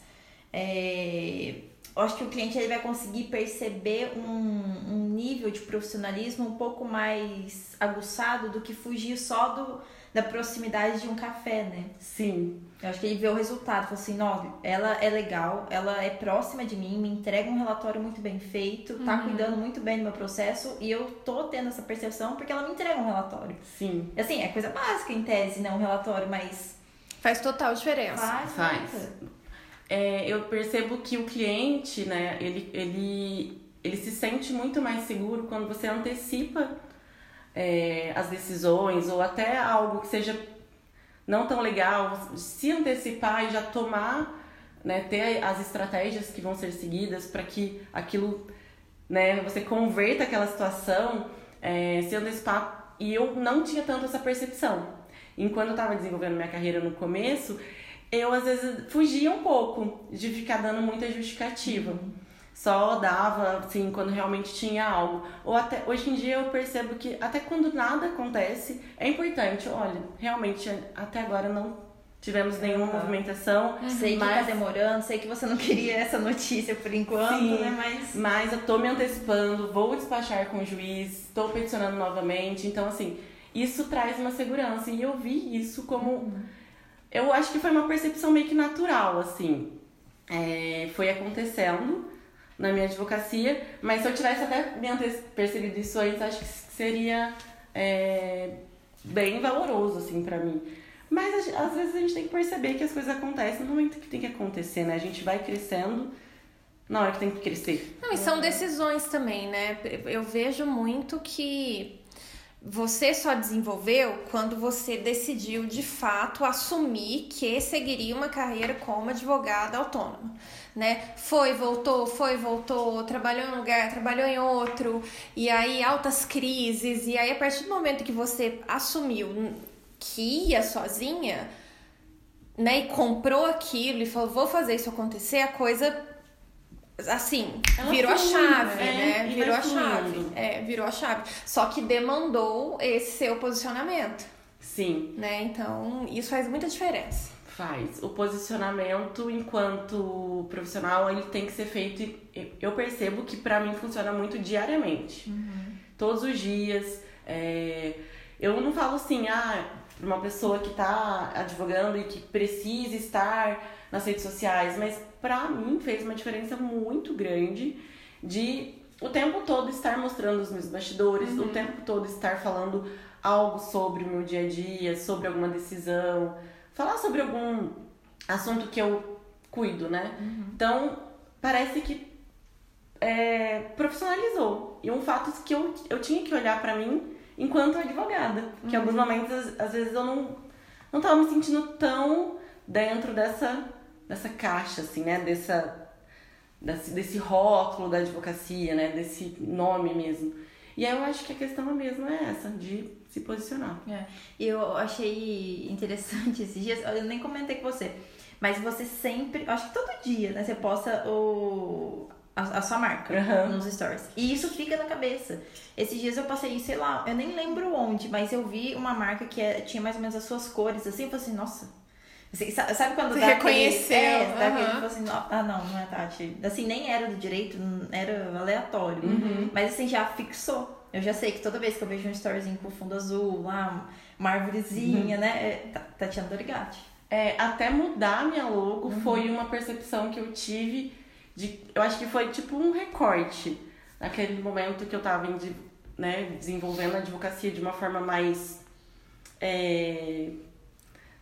É... 0.53 1.57
Eu 1.97 2.03
acho 2.03 2.17
que 2.17 2.25
o 2.25 2.29
cliente 2.29 2.59
ele 2.59 2.69
vai 2.69 2.81
conseguir 2.81 3.25
perceber 3.25 4.13
um, 4.17 4.95
um 4.95 5.09
nível 5.11 5.51
de 5.51 5.61
profissionalismo 5.61 6.49
um 6.49 6.57
pouco 6.57 6.85
mais 6.85 7.77
aguçado 7.79 8.51
do 8.51 8.61
que 8.61 8.75
fugir 8.75 9.17
só 9.17 9.51
do 9.51 9.81
da 10.15 10.23
proximidade 10.23 11.01
de 11.01 11.09
um 11.09 11.17
café, 11.17 11.65
né? 11.65 11.87
Sim. 11.99 12.63
Eu 12.81 12.89
acho 12.89 13.01
que 13.01 13.07
ele 13.07 13.17
vê 13.17 13.27
o 13.27 13.35
resultado, 13.35 13.89
falou 13.89 14.01
assim, 14.01 14.15
não, 14.15 14.61
ela 14.63 14.93
é 15.03 15.11
legal, 15.11 15.67
ela 15.69 16.01
é 16.05 16.09
próxima 16.09 16.65
de 16.65 16.77
mim, 16.77 16.99
me 16.99 17.09
entrega 17.09 17.51
um 17.51 17.59
relatório 17.59 18.01
muito 18.01 18.21
bem 18.21 18.39
feito, 18.39 18.97
tá 19.05 19.17
uhum. 19.17 19.23
cuidando 19.23 19.57
muito 19.57 19.81
bem 19.81 19.97
do 19.97 20.05
meu 20.05 20.13
processo 20.13 20.77
e 20.81 20.89
eu 20.89 21.07
tô 21.25 21.45
tendo 21.45 21.69
essa 21.69 21.83
percepção 21.83 22.37
porque 22.37 22.53
ela 22.53 22.63
me 22.63 22.75
entrega 22.75 23.01
um 23.01 23.07
relatório. 23.07 23.57
Sim. 23.77 24.13
Assim, 24.17 24.41
é 24.41 24.49
coisa 24.49 24.69
básica 24.69 25.13
em 25.13 25.25
tese, 25.25 25.59
né? 25.61 25.73
Um 25.73 25.79
relatório, 25.79 26.29
mas. 26.29 26.77
Faz 27.21 27.41
total 27.41 27.75
diferença. 27.75 28.25
Faz. 28.25 28.53
Faz. 28.53 29.09
É, 29.89 30.27
eu 30.29 30.43
percebo 30.45 30.99
que 30.99 31.17
o 31.19 31.25
cliente, 31.25 32.07
né, 32.07 32.39
ele, 32.41 32.71
ele, 32.73 33.61
ele 33.83 33.97
se 33.97 34.11
sente 34.11 34.53
muito 34.53 34.81
mais 34.81 35.05
seguro 35.05 35.45
quando 35.45 35.69
você 35.69 35.87
antecipa 35.87 36.71
é, 37.55 38.13
as 38.17 38.29
decisões 38.29 39.09
ou 39.09 39.21
até 39.21 39.59
algo 39.59 40.01
que 40.01 40.07
seja 40.07 40.39
não 41.27 41.47
tão 41.47 41.61
legal, 41.61 42.31
se 42.37 42.71
antecipar 42.71 43.45
e 43.45 43.51
já 43.51 43.63
tomar, 43.63 44.43
né, 44.85 45.01
ter 45.01 45.43
as 45.43 45.61
estratégias 45.61 46.31
que 46.31 46.41
vão 46.41 46.55
ser 46.55 46.73
seguidas 46.73 47.27
para 47.27 47.43
que 47.43 47.81
aquilo, 47.93 48.47
né, 49.09 49.41
você 49.41 49.63
converta 49.63 50.25
aquela 50.25 50.47
situação, 50.47 51.31
é, 51.63 52.03
se 52.03 52.15
antecipar. 52.15 52.95
E 53.01 53.13
eu 53.13 53.35
não 53.35 53.63
tinha 53.63 53.83
tanto 53.83 54.05
essa 54.05 54.19
percepção. 54.19 54.87
Enquanto 55.37 55.69
eu 55.69 55.75
estava 55.75 55.97
desenvolvendo 55.97 56.37
minha 56.37 56.49
carreira 56.49 56.81
no 56.81 56.93
começo, 56.93 57.59
eu 58.19 58.33
às 58.33 58.45
vezes 58.45 58.91
fugia 58.91 59.31
um 59.31 59.43
pouco 59.43 60.07
de 60.11 60.29
ficar 60.31 60.59
dando 60.59 60.81
muita 60.83 61.11
justificativa. 61.11 61.93
Uhum 61.93 62.25
só 62.55 63.01
dava 63.01 63.59
assim 63.59 63.91
quando 63.91 64.11
realmente 64.11 64.55
tinha 64.55 64.87
algo. 64.87 65.27
Ou 65.45 65.57
até 65.57 65.83
hoje 65.87 66.09
em 66.09 66.15
dia 66.15 66.37
eu 66.37 66.51
percebo 66.51 66.95
que 66.95 67.17
até 67.21 67.41
quando 67.41 67.75
nada 67.75 68.07
acontece, 68.07 68.81
é 68.97 69.09
importante, 69.09 69.69
olha, 69.69 70.01
realmente 70.19 70.71
até 70.95 71.21
agora 71.21 71.49
não 71.49 71.83
tivemos 72.21 72.59
nenhuma 72.61 72.87
uhum. 72.87 72.93
movimentação. 72.93 73.77
Sei 73.89 74.17
mas... 74.17 74.29
que 74.29 74.45
tá 74.47 74.53
demorando, 74.53 75.05
sei 75.05 75.19
que 75.19 75.27
você 75.27 75.47
não 75.47 75.57
queria 75.59 75.97
essa 75.97 76.19
notícia 76.19 76.77
por 76.77 76.95
enquanto, 76.95 77.39
Sim, 77.39 77.59
né? 77.59 77.75
Mas... 77.77 78.15
mas 78.15 78.53
eu 78.53 78.63
tô 78.63 78.79
me 78.79 78.89
antecipando, 78.89 79.73
vou 79.73 79.97
despachar 79.97 80.47
com 80.47 80.59
o 80.59 80.65
juiz, 80.65 81.25
estou 81.25 81.49
peticionando 81.49 81.97
novamente. 81.97 82.69
Então, 82.69 82.87
assim, 82.87 83.19
isso 83.53 83.85
traz 83.85 84.19
uma 84.19 84.31
segurança. 84.31 84.91
E 84.91 85.03
eu 85.03 85.19
vi 85.19 85.57
isso 85.57 85.83
como. 85.83 86.11
Uhum. 86.13 86.43
Eu 87.15 87.33
acho 87.33 87.53
que 87.53 87.61
foi 87.61 87.71
uma 87.71 87.87
percepção 87.87 88.33
meio 88.33 88.49
que 88.49 88.55
natural, 88.55 89.21
assim. 89.21 89.73
É, 90.29 90.91
foi 90.97 91.09
acontecendo 91.09 92.11
na 92.59 92.73
minha 92.73 92.87
advocacia, 92.87 93.63
mas 93.81 94.03
se 94.03 94.09
eu 94.09 94.15
tivesse 94.15 94.43
até 94.43 94.77
me 94.77 94.89
percebido 95.37 95.79
isso 95.79 95.99
antes, 95.99 96.21
acho 96.21 96.41
que 96.41 96.45
seria 96.45 97.33
é, 97.73 98.55
bem 99.05 99.41
valoroso, 99.41 99.99
assim, 99.99 100.25
para 100.25 100.39
mim. 100.39 100.61
Mas 101.09 101.55
às 101.55 101.75
vezes 101.75 101.95
a 101.95 102.01
gente 102.01 102.15
tem 102.15 102.25
que 102.25 102.31
perceber 102.31 102.75
que 102.75 102.83
as 102.83 102.91
coisas 102.91 103.17
acontecem 103.17 103.61
no 103.61 103.67
momento 103.67 104.01
que 104.01 104.09
tem 104.09 104.21
que 104.21 104.27
acontecer, 104.27 104.85
né? 104.85 104.95
A 104.95 104.99
gente 104.99 105.23
vai 105.23 105.39
crescendo 105.39 106.11
na 106.89 107.01
hora 107.01 107.13
que 107.13 107.21
tem 107.21 107.31
que 107.31 107.41
crescer. 107.41 107.97
Não, 108.03 108.13
e 108.13 108.17
são 108.17 108.41
decisões 108.41 109.05
também, 109.05 109.49
né? 109.49 109.79
Eu 110.07 110.25
vejo 110.25 110.67
muito 110.67 111.21
que 111.21 112.01
você 112.65 113.13
só 113.13 113.35
desenvolveu 113.35 114.25
quando 114.31 114.57
você 114.57 114.97
decidiu 114.97 115.67
de 115.67 115.83
fato 115.83 116.45
assumir 116.45 117.29
que 117.31 117.61
seguiria 117.61 118.17
uma 118.17 118.29
carreira 118.29 118.75
como 118.75 119.11
advogada 119.11 119.77
autônoma 119.79 120.35
né? 120.75 121.15
Foi, 121.17 121.53
voltou, 121.55 122.07
foi, 122.07 122.37
voltou, 122.37 123.05
trabalhou 123.05 123.47
em 123.47 123.53
um 123.53 123.57
lugar, 123.59 123.91
trabalhou 123.91 124.27
em 124.27 124.39
outro, 124.39 125.03
e 125.37 125.49
aí 125.49 125.83
altas 125.83 126.25
crises, 126.25 127.07
e 127.07 127.17
aí 127.17 127.31
a 127.31 127.37
partir 127.37 127.65
do 127.65 127.71
momento 127.71 128.03
que 128.03 128.13
você 128.13 128.61
assumiu 128.67 129.55
que 129.99 130.49
ia 130.49 130.63
sozinha, 130.63 131.49
né, 132.57 132.81
e 132.81 132.87
comprou 132.89 133.47
aquilo 133.47 134.03
e 134.03 134.07
falou, 134.07 134.31
vou 134.31 134.47
fazer 134.47 134.75
isso 134.77 134.89
acontecer, 134.89 135.39
a 135.39 135.49
coisa 135.49 135.91
assim, 136.99 137.61
Ela 137.77 137.91
virou 137.91 138.13
a 138.13 138.17
chave, 138.17 138.77
né? 138.77 139.25
né? 139.25 139.35
Virou 139.35 139.55
a 139.55 139.63
chave. 139.63 140.27
É, 140.35 140.63
virou 140.63 140.87
a 140.87 140.91
chave. 140.91 141.23
Só 141.45 141.67
que 141.67 141.83
demandou 141.83 142.79
esse 142.81 143.19
seu 143.19 143.37
posicionamento. 143.37 144.25
Sim. 144.61 145.15
Né? 145.19 145.43
Então, 145.43 146.07
isso 146.11 146.31
faz 146.31 146.49
muita 146.49 146.69
diferença. 146.69 147.33
Faz. 147.47 148.03
O 148.03 148.09
posicionamento 148.09 149.31
enquanto 149.31 150.47
profissional 150.51 151.11
ele 151.11 151.23
tem 151.23 151.47
que 151.47 151.53
ser 151.53 151.67
feito. 151.67 152.19
Eu 152.61 152.73
percebo 152.73 153.23
que 153.23 153.37
para 153.37 153.61
mim 153.61 153.75
funciona 153.75 154.13
muito 154.13 154.39
diariamente. 154.39 155.31
Uhum. 155.31 155.77
Todos 155.97 156.23
os 156.23 156.39
dias. 156.39 157.01
É... 157.27 157.95
Eu 158.41 158.61
não 158.61 158.73
falo 158.73 158.97
assim, 158.97 159.29
ah, 159.29 159.65
uma 160.03 160.21
pessoa 160.21 160.59
que 160.59 160.71
está 160.71 161.33
advogando 161.35 161.97
e 161.97 162.05
que 162.05 162.21
precisa 162.21 162.97
estar 162.97 163.63
nas 163.95 164.05
redes 164.05 164.25
sociais, 164.25 164.77
mas 164.77 165.01
para 165.23 165.49
mim 165.49 165.79
fez 165.79 166.03
uma 166.03 166.17
diferença 166.17 166.57
muito 166.57 167.15
grande 167.15 167.79
de 168.21 168.75
o 169.01 169.09
tempo 169.09 169.43
todo 169.43 169.71
estar 169.71 169.97
mostrando 169.97 170.43
os 170.43 170.51
meus 170.51 170.67
bastidores, 170.67 171.31
uhum. 171.31 171.45
o 171.45 171.49
tempo 171.51 171.83
todo 171.87 172.05
estar 172.07 172.39
falando 172.41 172.91
algo 173.23 173.61
sobre 173.61 174.03
o 174.03 174.09
meu 174.09 174.25
dia 174.25 174.47
a 174.47 174.49
dia, 174.49 174.97
sobre 174.97 175.29
alguma 175.29 175.47
decisão, 175.47 176.37
falar 176.73 176.99
sobre 176.99 177.21
algum 177.21 177.69
assunto 178.27 178.67
que 178.67 178.81
eu 178.81 179.21
cuido, 179.49 179.89
né? 179.89 180.17
Uhum. 180.19 180.45
Então, 180.53 180.99
parece 181.41 181.81
que 181.81 182.13
é, 183.01 183.61
profissionalizou. 183.77 184.81
E 184.83 184.91
um 184.91 185.03
fato 185.03 185.31
que 185.45 185.55
eu, 185.55 185.73
eu 185.89 186.01
tinha 186.01 186.25
que 186.25 186.35
olhar 186.35 186.61
para 186.61 186.75
mim 186.75 187.15
enquanto 187.39 187.79
advogada. 187.79 188.41
Uhum. 188.41 188.69
Que 188.69 188.75
em 188.75 188.79
alguns 188.81 188.95
momentos, 188.95 189.33
às, 189.33 189.61
às 189.61 189.73
vezes, 189.73 189.95
eu 189.95 190.03
não, 190.03 190.37
não 190.93 191.01
tava 191.01 191.15
me 191.15 191.31
sentindo 191.31 191.75
tão 191.75 192.43
dentro 192.67 193.13
dessa, 193.13 193.65
dessa 194.09 194.29
caixa, 194.29 194.83
assim, 194.83 195.05
né? 195.05 195.21
Dessa, 195.21 195.89
desse, 196.61 196.91
desse 196.91 197.19
rótulo 197.19 197.89
da 197.89 197.99
advocacia, 197.99 198.75
né? 198.75 198.89
Desse 198.89 199.37
nome 199.41 199.95
mesmo. 199.95 200.35
E 200.77 200.85
aí 200.85 200.97
eu 200.97 201.05
acho 201.05 201.25
que 201.25 201.33
a 201.33 201.37
questão 201.37 201.65
mesmo 201.75 202.07
é 202.09 202.31
essa, 202.31 202.49
de 202.51 202.91
se 203.09 203.21
posicionar. 203.21 203.81
É. 203.89 204.07
Eu 204.39 204.77
achei 204.77 205.69
interessante 205.71 206.43
esses 206.43 206.63
dias, 206.63 206.81
eu 206.81 207.05
nem 207.05 207.21
comentei 207.21 207.57
com 207.57 207.71
você, 207.71 207.93
mas 208.41 208.59
você 208.59 208.85
sempre, 208.85 209.45
acho 209.47 209.69
que 209.69 209.75
todo 209.75 210.03
dia, 210.03 210.33
né, 210.33 210.43
você 210.43 210.55
posta 210.55 211.09
o, 211.09 212.09
a, 212.35 212.59
a 212.59 212.63
sua 212.63 212.79
marca 212.79 213.15
uhum. 213.15 213.57
nos 213.57 213.73
stories. 213.73 214.09
E 214.17 214.33
isso 214.33 214.49
fica 214.49 214.77
na 214.77 214.85
cabeça. 214.85 215.41
Esses 215.77 216.01
dias 216.01 216.17
eu 216.17 216.25
passei, 216.25 216.59
sei 216.59 216.77
lá, 216.77 217.05
eu 217.07 217.15
nem 217.15 217.35
lembro 217.35 217.73
onde, 217.73 218.09
mas 218.09 218.33
eu 218.33 218.47
vi 218.47 218.75
uma 218.75 218.95
marca 218.95 219.27
que 219.27 219.41
é, 219.41 219.61
tinha 219.61 219.83
mais 219.83 219.95
ou 219.95 220.03
menos 220.03 220.17
as 220.17 220.25
suas 220.25 220.49
cores, 220.49 220.87
assim, 220.87 221.05
eu 221.05 221.11
falei 221.11 221.25
assim, 221.25 221.37
nossa, 221.37 221.69
assim, 222.35 222.51
sabe 222.51 222.95
quando 222.95 223.15
Você 223.15 223.21
dá 223.21 223.27
reconheceu? 223.27 223.97
Aquele, 223.97 224.33
é, 224.33 224.37
dá 224.39 224.47
aquele, 224.49 224.71
tipo 224.73 224.87
assim, 224.87 225.05
ah, 225.09 225.43
não, 225.43 225.65
não 225.65 225.79
é 225.79 225.87
Tati. 225.87 226.37
Assim, 226.43 226.67
nem 226.67 226.93
era 226.93 227.07
do 227.07 227.17
direito, 227.17 227.57
era 227.93 228.39
aleatório. 228.39 229.03
Uhum. 229.03 229.51
Mas 229.53 229.73
assim, 229.73 229.89
já 229.89 230.05
fixou. 230.05 230.85
Eu 230.93 231.03
já 231.03 231.13
sei 231.13 231.33
que 231.33 231.41
toda 231.41 231.59
vez 231.59 231.77
que 231.77 231.83
eu 231.83 231.89
vejo 231.89 232.09
um 232.09 232.13
storyzinho 232.13 232.59
com 232.59 232.71
fundo 232.71 232.95
azul, 232.95 233.43
lá, 233.43 233.89
uma 234.19 234.31
árvorezinha, 234.31 235.17
uhum. 235.17 235.21
né? 235.21 235.29
É, 235.29 235.79
Tatiana 235.99 236.29
Dorigatti. 236.29 236.81
É, 237.11 237.37
até 237.39 237.71
mudar 237.71 238.25
minha 238.27 238.45
logo 238.45 238.89
uhum. 238.89 239.01
foi 239.01 239.31
uma 239.31 239.45
percepção 239.47 240.11
que 240.11 240.19
eu 240.19 240.33
tive 240.33 240.93
de. 241.37 241.61
Eu 241.75 241.83
acho 241.83 241.99
que 241.99 242.07
foi 242.07 242.31
tipo 242.31 242.57
um 242.57 242.73
recorte. 242.73 243.59
Naquele 244.01 244.43
momento 244.43 244.87
que 244.87 244.95
eu 244.95 245.01
tava 245.01 245.27
em, 245.27 245.39
né, 245.97 246.37
desenvolvendo 246.39 246.97
a 246.97 246.99
advocacia 246.99 247.51
de 247.51 247.61
uma 247.61 247.73
forma 247.73 248.01
mais. 248.01 248.61
É, 249.41 250.31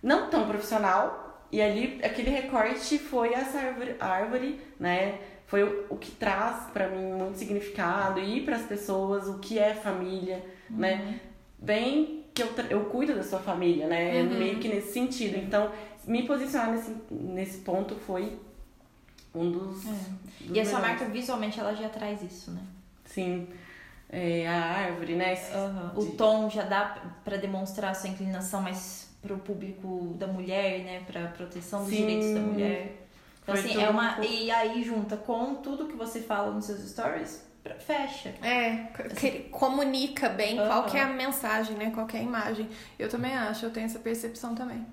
não 0.03 0.29
tão 0.29 0.47
profissional. 0.47 1.47
E 1.51 1.61
ali, 1.61 2.01
aquele 2.03 2.31
recorte 2.31 2.99
foi 2.99 3.35
essa 3.35 3.59
árvore, 3.59 3.97
árvore 4.01 4.61
né? 4.81 5.19
Foi 5.47 5.63
o, 5.63 5.87
o 5.91 5.97
que 5.99 6.11
traz 6.13 6.71
para 6.73 6.89
mim 6.89 7.13
muito 7.13 7.39
significado 7.39 8.19
e 8.21 8.41
para 8.41 8.57
as 8.57 8.63
pessoas 8.63 9.29
o 9.29 9.39
que 9.39 9.59
é 9.59 9.75
família, 9.75 10.43
uhum. 10.71 10.79
né? 10.79 11.21
Bem 11.59 12.25
que 12.35 12.43
eu, 12.43 12.49
eu 12.71 12.85
cuido 12.87 13.15
da 13.15 13.23
sua 13.23 13.39
família, 13.39 13.87
né? 13.87 14.23
Uhum. 14.23 14.39
Meio 14.39 14.59
que 14.59 14.69
nesse 14.69 14.93
sentido. 14.93 15.37
Então, 15.37 15.71
me 16.07 16.27
posicionar 16.27 16.71
nesse, 16.71 16.97
nesse 17.11 17.59
ponto 17.59 17.95
foi 17.97 18.39
um 19.35 19.51
dos. 19.51 19.85
É. 19.85 19.89
dos 20.41 20.57
e 20.57 20.61
a 20.61 20.65
sua 20.65 20.81
marca 20.81 21.05
visualmente 21.05 21.61
ela 21.61 21.75
já 21.75 21.89
traz 21.89 22.23
isso, 22.23 22.51
né? 22.51 22.63
Sim. 23.05 23.47
É, 24.09 24.47
a 24.47 24.63
árvore, 24.63 25.15
né? 25.15 25.35
Uhum. 25.55 25.89
De... 25.89 26.09
O 26.09 26.17
tom 26.17 26.49
já 26.49 26.65
dá 26.65 27.03
para 27.25 27.37
demonstrar 27.37 27.91
a 27.91 27.95
sua 27.95 28.11
inclinação 28.11 28.63
mais 28.63 29.12
pro 29.23 29.39
público 29.39 30.15
da 30.19 30.27
mulher, 30.27 30.81
né? 30.81 31.01
Pra 31.07 31.29
proteção 31.29 31.81
dos 31.81 31.91
Sim. 31.91 31.97
direitos 31.97 32.35
da 32.35 32.41
mulher. 32.41 33.07
Então, 33.43 33.57
Foi 33.57 33.65
assim, 33.65 33.83
é 33.83 33.89
uma. 33.89 34.19
Um 34.19 34.25
e 34.25 34.51
aí 34.51 34.83
junta 34.83 35.17
com 35.17 35.55
tudo 35.57 35.87
que 35.87 35.97
você 35.97 36.21
fala 36.21 36.53
nos 36.53 36.67
seus 36.67 36.91
stories, 36.91 37.45
fecha. 37.79 38.35
É, 38.43 38.89
assim. 39.11 39.49
comunica 39.51 40.29
bem 40.29 40.59
uhum. 40.59 40.67
qual 40.67 40.87
é 40.95 41.01
a 41.01 41.09
mensagem, 41.09 41.77
né? 41.77 41.91
Qual 41.95 42.07
é 42.13 42.19
a 42.19 42.23
imagem. 42.23 42.69
Eu 42.99 43.09
também 43.09 43.35
acho, 43.35 43.67
eu 43.67 43.71
tenho 43.71 43.87
essa 43.87 43.99
percepção 43.99 44.55
também. 44.55 44.85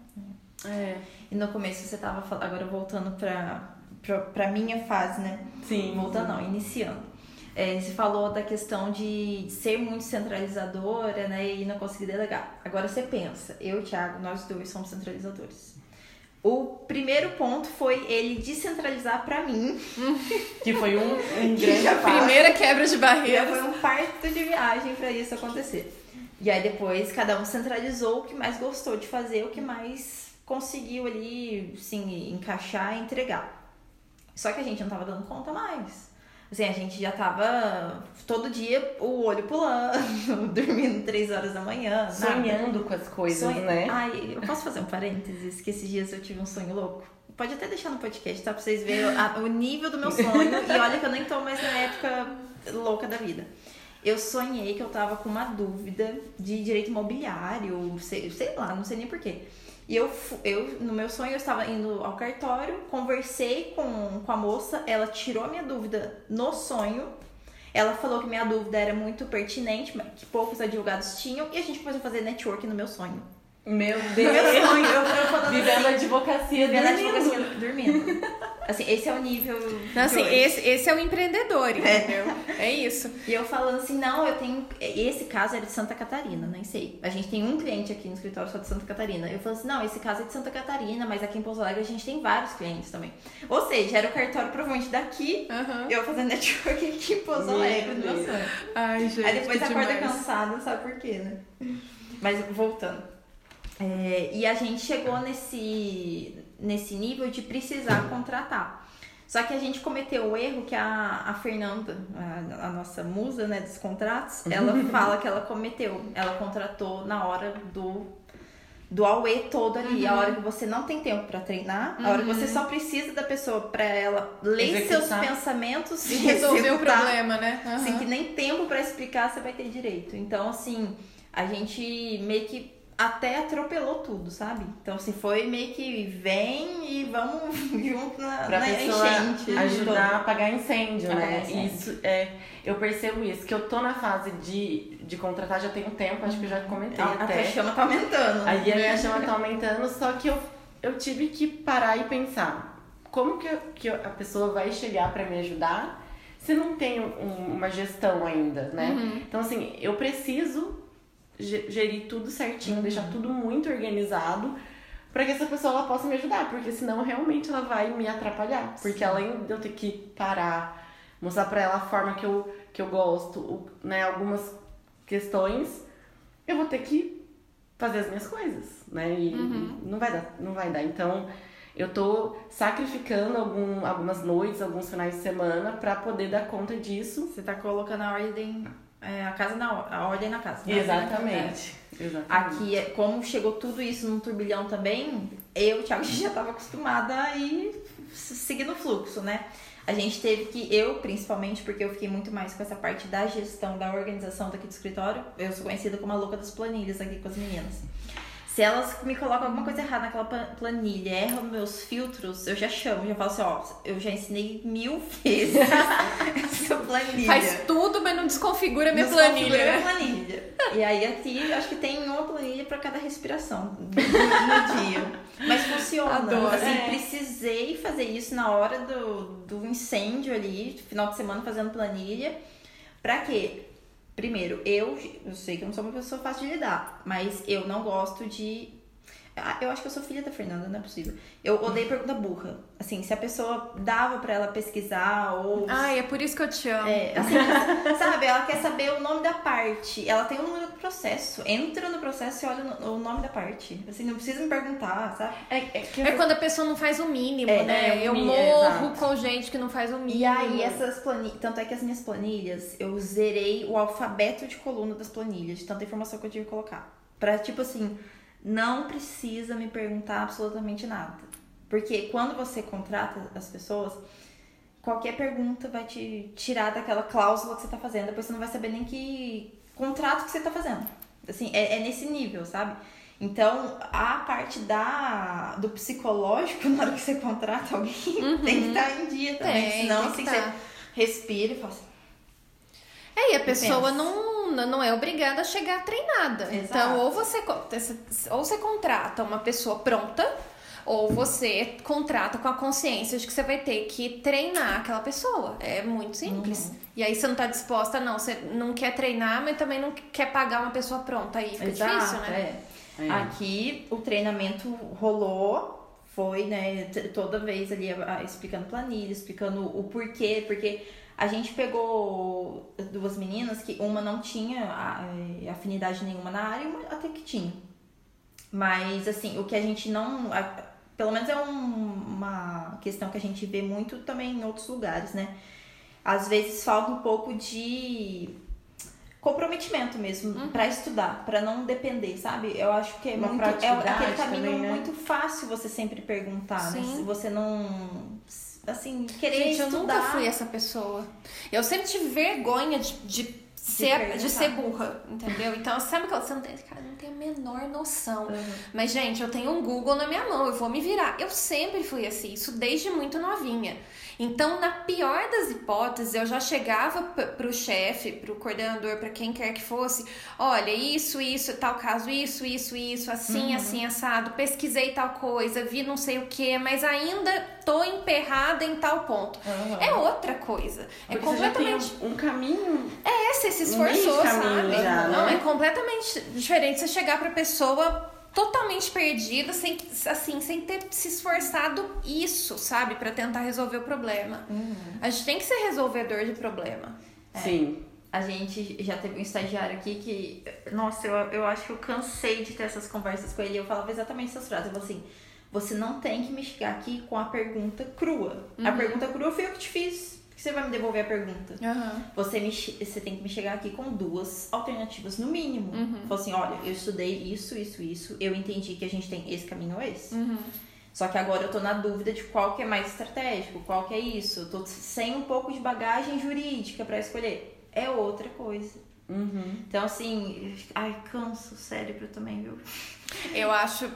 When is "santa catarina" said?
85.71-86.45, 88.67-89.27, 90.33-91.07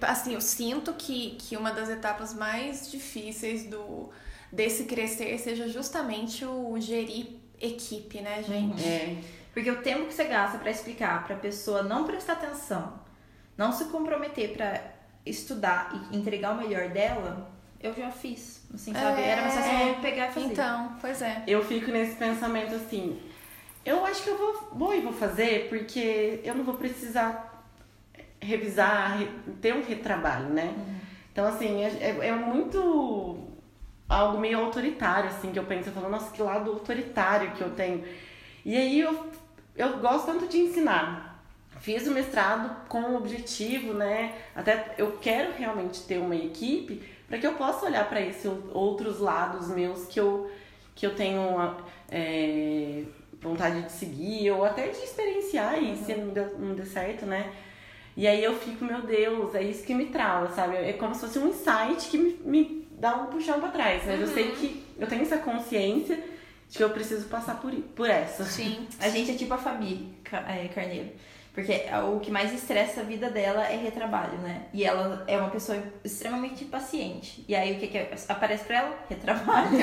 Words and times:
assim, 0.00 0.32
eu 0.32 0.40
sinto 0.40 0.94
que, 0.94 1.32
que 1.32 1.58
uma 1.58 1.72
das 1.72 1.90
etapas 1.90 2.32
mais 2.32 2.90
difíceis 2.90 3.64
do, 3.64 4.10
desse 4.52 4.84
crescer 4.84 5.38
seja 5.38 5.68
justamente 5.68 6.44
o 6.44 6.78
gerir 6.80 7.26
equipe, 7.60 8.20
né, 8.20 8.42
gente? 8.42 8.84
É. 8.84 9.16
Porque 9.52 9.70
o 9.70 9.82
tempo 9.82 10.06
que 10.06 10.14
você 10.14 10.24
gasta 10.24 10.58
para 10.58 10.70
explicar 10.70 11.24
para 11.24 11.36
a 11.36 11.38
pessoa 11.38 11.82
não 11.82 12.04
prestar 12.04 12.34
atenção, 12.34 13.00
não 13.56 13.72
se 13.72 13.86
comprometer 13.86 14.52
para 14.52 14.80
estudar 15.26 16.08
e 16.12 16.16
entregar 16.16 16.52
o 16.52 16.58
melhor 16.58 16.88
dela, 16.90 17.50
eu 17.80 17.94
já 17.94 18.10
fiz. 18.10 18.66
Assim, 18.72 18.92
sabe? 18.92 19.20
É... 19.20 19.28
Era 19.28 19.42
uma 19.42 19.50
sensação 19.50 20.00
pegar 20.00 20.28
e 20.28 20.32
fazer. 20.32 20.46
Então, 20.46 20.96
pois 21.00 21.22
é. 21.22 21.42
Eu 21.46 21.64
fico 21.64 21.90
nesse 21.90 22.16
pensamento 22.16 22.74
assim, 22.74 23.20
eu 23.84 24.04
acho 24.04 24.22
que 24.22 24.30
eu 24.30 24.38
vou, 24.38 24.68
vou 24.72 24.94
e 24.94 25.00
vou 25.00 25.12
fazer 25.12 25.68
porque 25.68 26.40
eu 26.44 26.54
não 26.54 26.64
vou 26.64 26.74
precisar 26.74 27.66
revisar, 28.40 29.18
ter 29.60 29.74
um 29.74 29.82
retrabalho, 29.82 30.50
né? 30.50 30.74
Uhum. 30.76 30.94
Então, 31.32 31.46
assim, 31.46 31.82
é, 31.82 31.88
é, 32.00 32.28
é 32.28 32.32
muito 32.32 33.47
algo 34.08 34.38
meio 34.38 34.58
autoritário, 34.58 35.28
assim, 35.28 35.52
que 35.52 35.58
eu 35.58 35.64
penso, 35.64 35.90
eu 35.90 35.92
falo, 35.92 36.08
nossa, 36.08 36.32
que 36.32 36.42
lado 36.42 36.70
autoritário 36.70 37.52
que 37.52 37.60
eu 37.60 37.70
tenho. 37.70 38.04
E 38.64 38.76
aí 38.76 39.00
eu, 39.00 39.26
eu 39.76 39.98
gosto 39.98 40.26
tanto 40.26 40.46
de 40.46 40.58
ensinar. 40.58 41.44
Fiz 41.80 42.06
o 42.06 42.10
mestrado 42.10 42.88
com 42.88 43.00
o 43.00 43.16
objetivo, 43.16 43.92
né? 43.94 44.34
Até 44.54 44.94
eu 44.98 45.18
quero 45.20 45.52
realmente 45.56 46.02
ter 46.02 46.18
uma 46.18 46.34
equipe 46.34 47.02
para 47.28 47.38
que 47.38 47.46
eu 47.46 47.52
possa 47.54 47.86
olhar 47.86 48.08
para 48.08 48.20
esses 48.20 48.50
outros 48.72 49.20
lados 49.20 49.68
meus 49.68 50.06
que 50.06 50.18
eu, 50.18 50.50
que 50.94 51.06
eu 51.06 51.14
tenho 51.14 51.76
é, 52.10 53.04
vontade 53.40 53.82
de 53.82 53.92
seguir 53.92 54.50
ou 54.50 54.64
até 54.64 54.88
de 54.88 54.98
experienciar 54.98 55.80
e 55.82 55.96
se 55.96 56.14
não 56.14 56.28
deu, 56.30 56.58
não 56.58 56.74
deu 56.74 56.86
certo, 56.86 57.26
né? 57.26 57.52
E 58.16 58.26
aí 58.26 58.42
eu 58.42 58.58
fico, 58.58 58.84
meu 58.84 59.02
Deus, 59.02 59.54
é 59.54 59.62
isso 59.62 59.84
que 59.84 59.94
me 59.94 60.06
trava, 60.06 60.52
sabe? 60.52 60.76
É 60.76 60.92
como 60.94 61.14
se 61.14 61.20
fosse 61.20 61.38
um 61.38 61.48
insight 61.48 62.10
que 62.10 62.18
me, 62.18 62.32
me 62.44 62.77
dá 62.98 63.14
um 63.16 63.26
puxão 63.26 63.60
pra 63.60 63.70
trás. 63.70 64.02
Mas 64.06 64.16
uhum. 64.16 64.26
eu 64.26 64.34
sei 64.34 64.48
uhum. 64.48 64.56
que 64.56 64.86
eu 64.98 65.06
tenho 65.06 65.22
essa 65.22 65.38
consciência 65.38 66.16
de 66.68 66.76
que 66.76 66.84
eu 66.84 66.90
preciso 66.90 67.26
passar 67.28 67.60
por, 67.60 67.72
por 67.72 68.08
essa. 68.08 68.44
Sim. 68.44 68.86
A 69.00 69.08
gente 69.08 69.30
é 69.30 69.34
tipo 69.34 69.54
a 69.54 69.58
Fabi 69.58 70.14
é, 70.32 70.68
Carneiro. 70.68 71.10
Porque 71.54 71.72
o 72.14 72.20
que 72.20 72.30
mais 72.30 72.52
estressa 72.52 73.00
a 73.00 73.02
vida 73.02 73.30
dela 73.30 73.64
é 73.64 73.76
retrabalho, 73.76 74.38
né? 74.38 74.66
E 74.72 74.84
ela 74.84 75.24
é 75.26 75.36
uma 75.36 75.50
pessoa 75.50 75.76
extremamente 76.04 76.64
paciente. 76.66 77.44
E 77.48 77.54
aí 77.54 77.72
o 77.72 77.80
que, 77.80 77.88
que 77.88 77.98
aparece 78.28 78.62
pra 78.62 78.76
ela? 78.76 78.98
Retrabalho. 79.08 79.70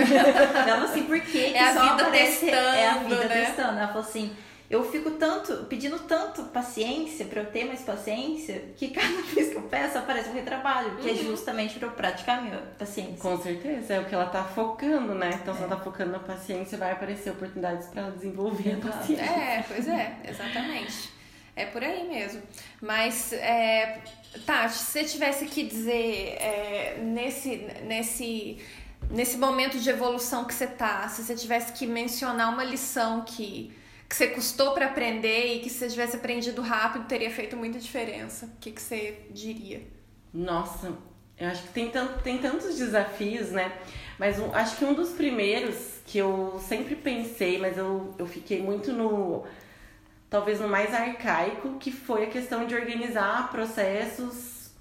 ela 0.65 0.85
assim, 0.85 1.03
por 1.03 1.19
que, 1.19 1.53
é 1.53 1.59
a 1.59 1.71
vida 1.71 2.03
aparece... 2.03 2.45
testando, 2.45 2.77
É 2.77 2.87
a 2.87 2.93
vida 2.99 3.27
né? 3.27 3.45
testando. 3.45 3.77
Ela 3.77 3.87
falou 3.89 4.03
assim, 4.03 4.31
eu 4.69 4.83
fico 4.91 5.11
tanto, 5.11 5.65
pedindo 5.65 5.99
tanto 5.99 6.43
paciência 6.45 7.25
para 7.25 7.41
eu 7.41 7.45
ter 7.51 7.65
mais 7.65 7.81
paciência, 7.81 8.73
que 8.75 8.89
cada 8.89 9.21
vez 9.33 9.49
que 9.49 9.55
eu 9.55 9.61
peço 9.63 9.97
aparece 9.97 10.29
um 10.29 10.33
retrabalho, 10.33 10.97
que 10.97 11.09
é 11.09 11.13
uhum. 11.13 11.19
é 11.19 11.23
justamente 11.23 11.77
para 11.77 11.87
eu 11.87 11.91
praticar 11.91 12.39
a 12.39 12.41
minha 12.41 12.57
paciência. 12.77 13.17
Com 13.17 13.37
certeza, 13.41 13.93
é 13.93 13.99
o 13.99 14.05
que 14.05 14.15
ela 14.15 14.25
tá 14.25 14.43
focando, 14.43 15.13
né? 15.13 15.39
Então, 15.41 15.53
é. 15.53 15.57
se 15.57 15.63
ela 15.63 15.75
tá 15.75 15.83
focando 15.83 16.11
na 16.11 16.19
paciência, 16.19 16.77
vai 16.77 16.91
aparecer 16.91 17.29
oportunidades 17.31 17.87
para 17.87 18.03
ela 18.03 18.11
desenvolver 18.11 18.73
a 18.73 18.87
paciência. 18.87 19.23
É, 19.23 19.63
pois 19.67 19.87
é, 19.87 20.17
exatamente. 20.27 21.15
É 21.55 21.65
por 21.65 21.81
aí 21.81 22.07
mesmo. 22.07 22.41
Mas, 22.81 23.31
é, 23.31 24.01
Tati, 24.45 24.73
se 24.73 24.91
você 24.91 25.03
tivesse 25.05 25.45
que 25.45 25.63
dizer 25.63 26.37
é, 26.39 26.97
nesse, 27.01 27.55
nesse, 27.83 28.57
nesse 29.09 29.37
momento 29.37 29.79
de 29.79 29.89
evolução 29.89 30.43
que 30.43 30.53
você 30.53 30.67
tá, 30.67 31.07
se 31.07 31.23
você 31.23 31.35
tivesse 31.35 31.71
que 31.71 31.87
mencionar 31.87 32.51
uma 32.51 32.63
lição 32.63 33.21
que, 33.21 33.71
que 34.07 34.15
você 34.15 34.27
custou 34.27 34.73
para 34.73 34.85
aprender 34.85 35.55
e 35.55 35.59
que 35.59 35.69
se 35.69 35.79
você 35.79 35.89
tivesse 35.89 36.15
aprendido 36.15 36.61
rápido 36.61 37.07
teria 37.07 37.31
feito 37.31 37.57
muita 37.57 37.79
diferença, 37.79 38.45
o 38.45 38.59
que, 38.59 38.71
que 38.71 38.81
você 38.81 39.25
diria? 39.31 39.81
Nossa, 40.33 40.93
eu 41.37 41.47
acho 41.47 41.63
que 41.63 41.69
tem, 41.69 41.89
tanto, 41.89 42.21
tem 42.21 42.37
tantos 42.37 42.77
desafios, 42.77 43.51
né? 43.51 43.71
Mas 44.17 44.39
um, 44.39 44.53
acho 44.53 44.77
que 44.77 44.85
um 44.85 44.93
dos 44.93 45.09
primeiros 45.09 45.95
que 46.05 46.17
eu 46.17 46.61
sempre 46.65 46.95
pensei, 46.95 47.57
mas 47.57 47.77
eu, 47.77 48.13
eu 48.17 48.25
fiquei 48.25 48.61
muito 48.61 48.93
no 48.93 49.43
talvez 50.29 50.59
no 50.59 50.67
mais 50.67 50.93
arcaico, 50.93 51.77
que 51.79 51.91
foi 51.91 52.25
a 52.25 52.27
questão 52.27 52.65
de 52.65 52.75
organizar 52.75 53.49
processos 53.51 54.71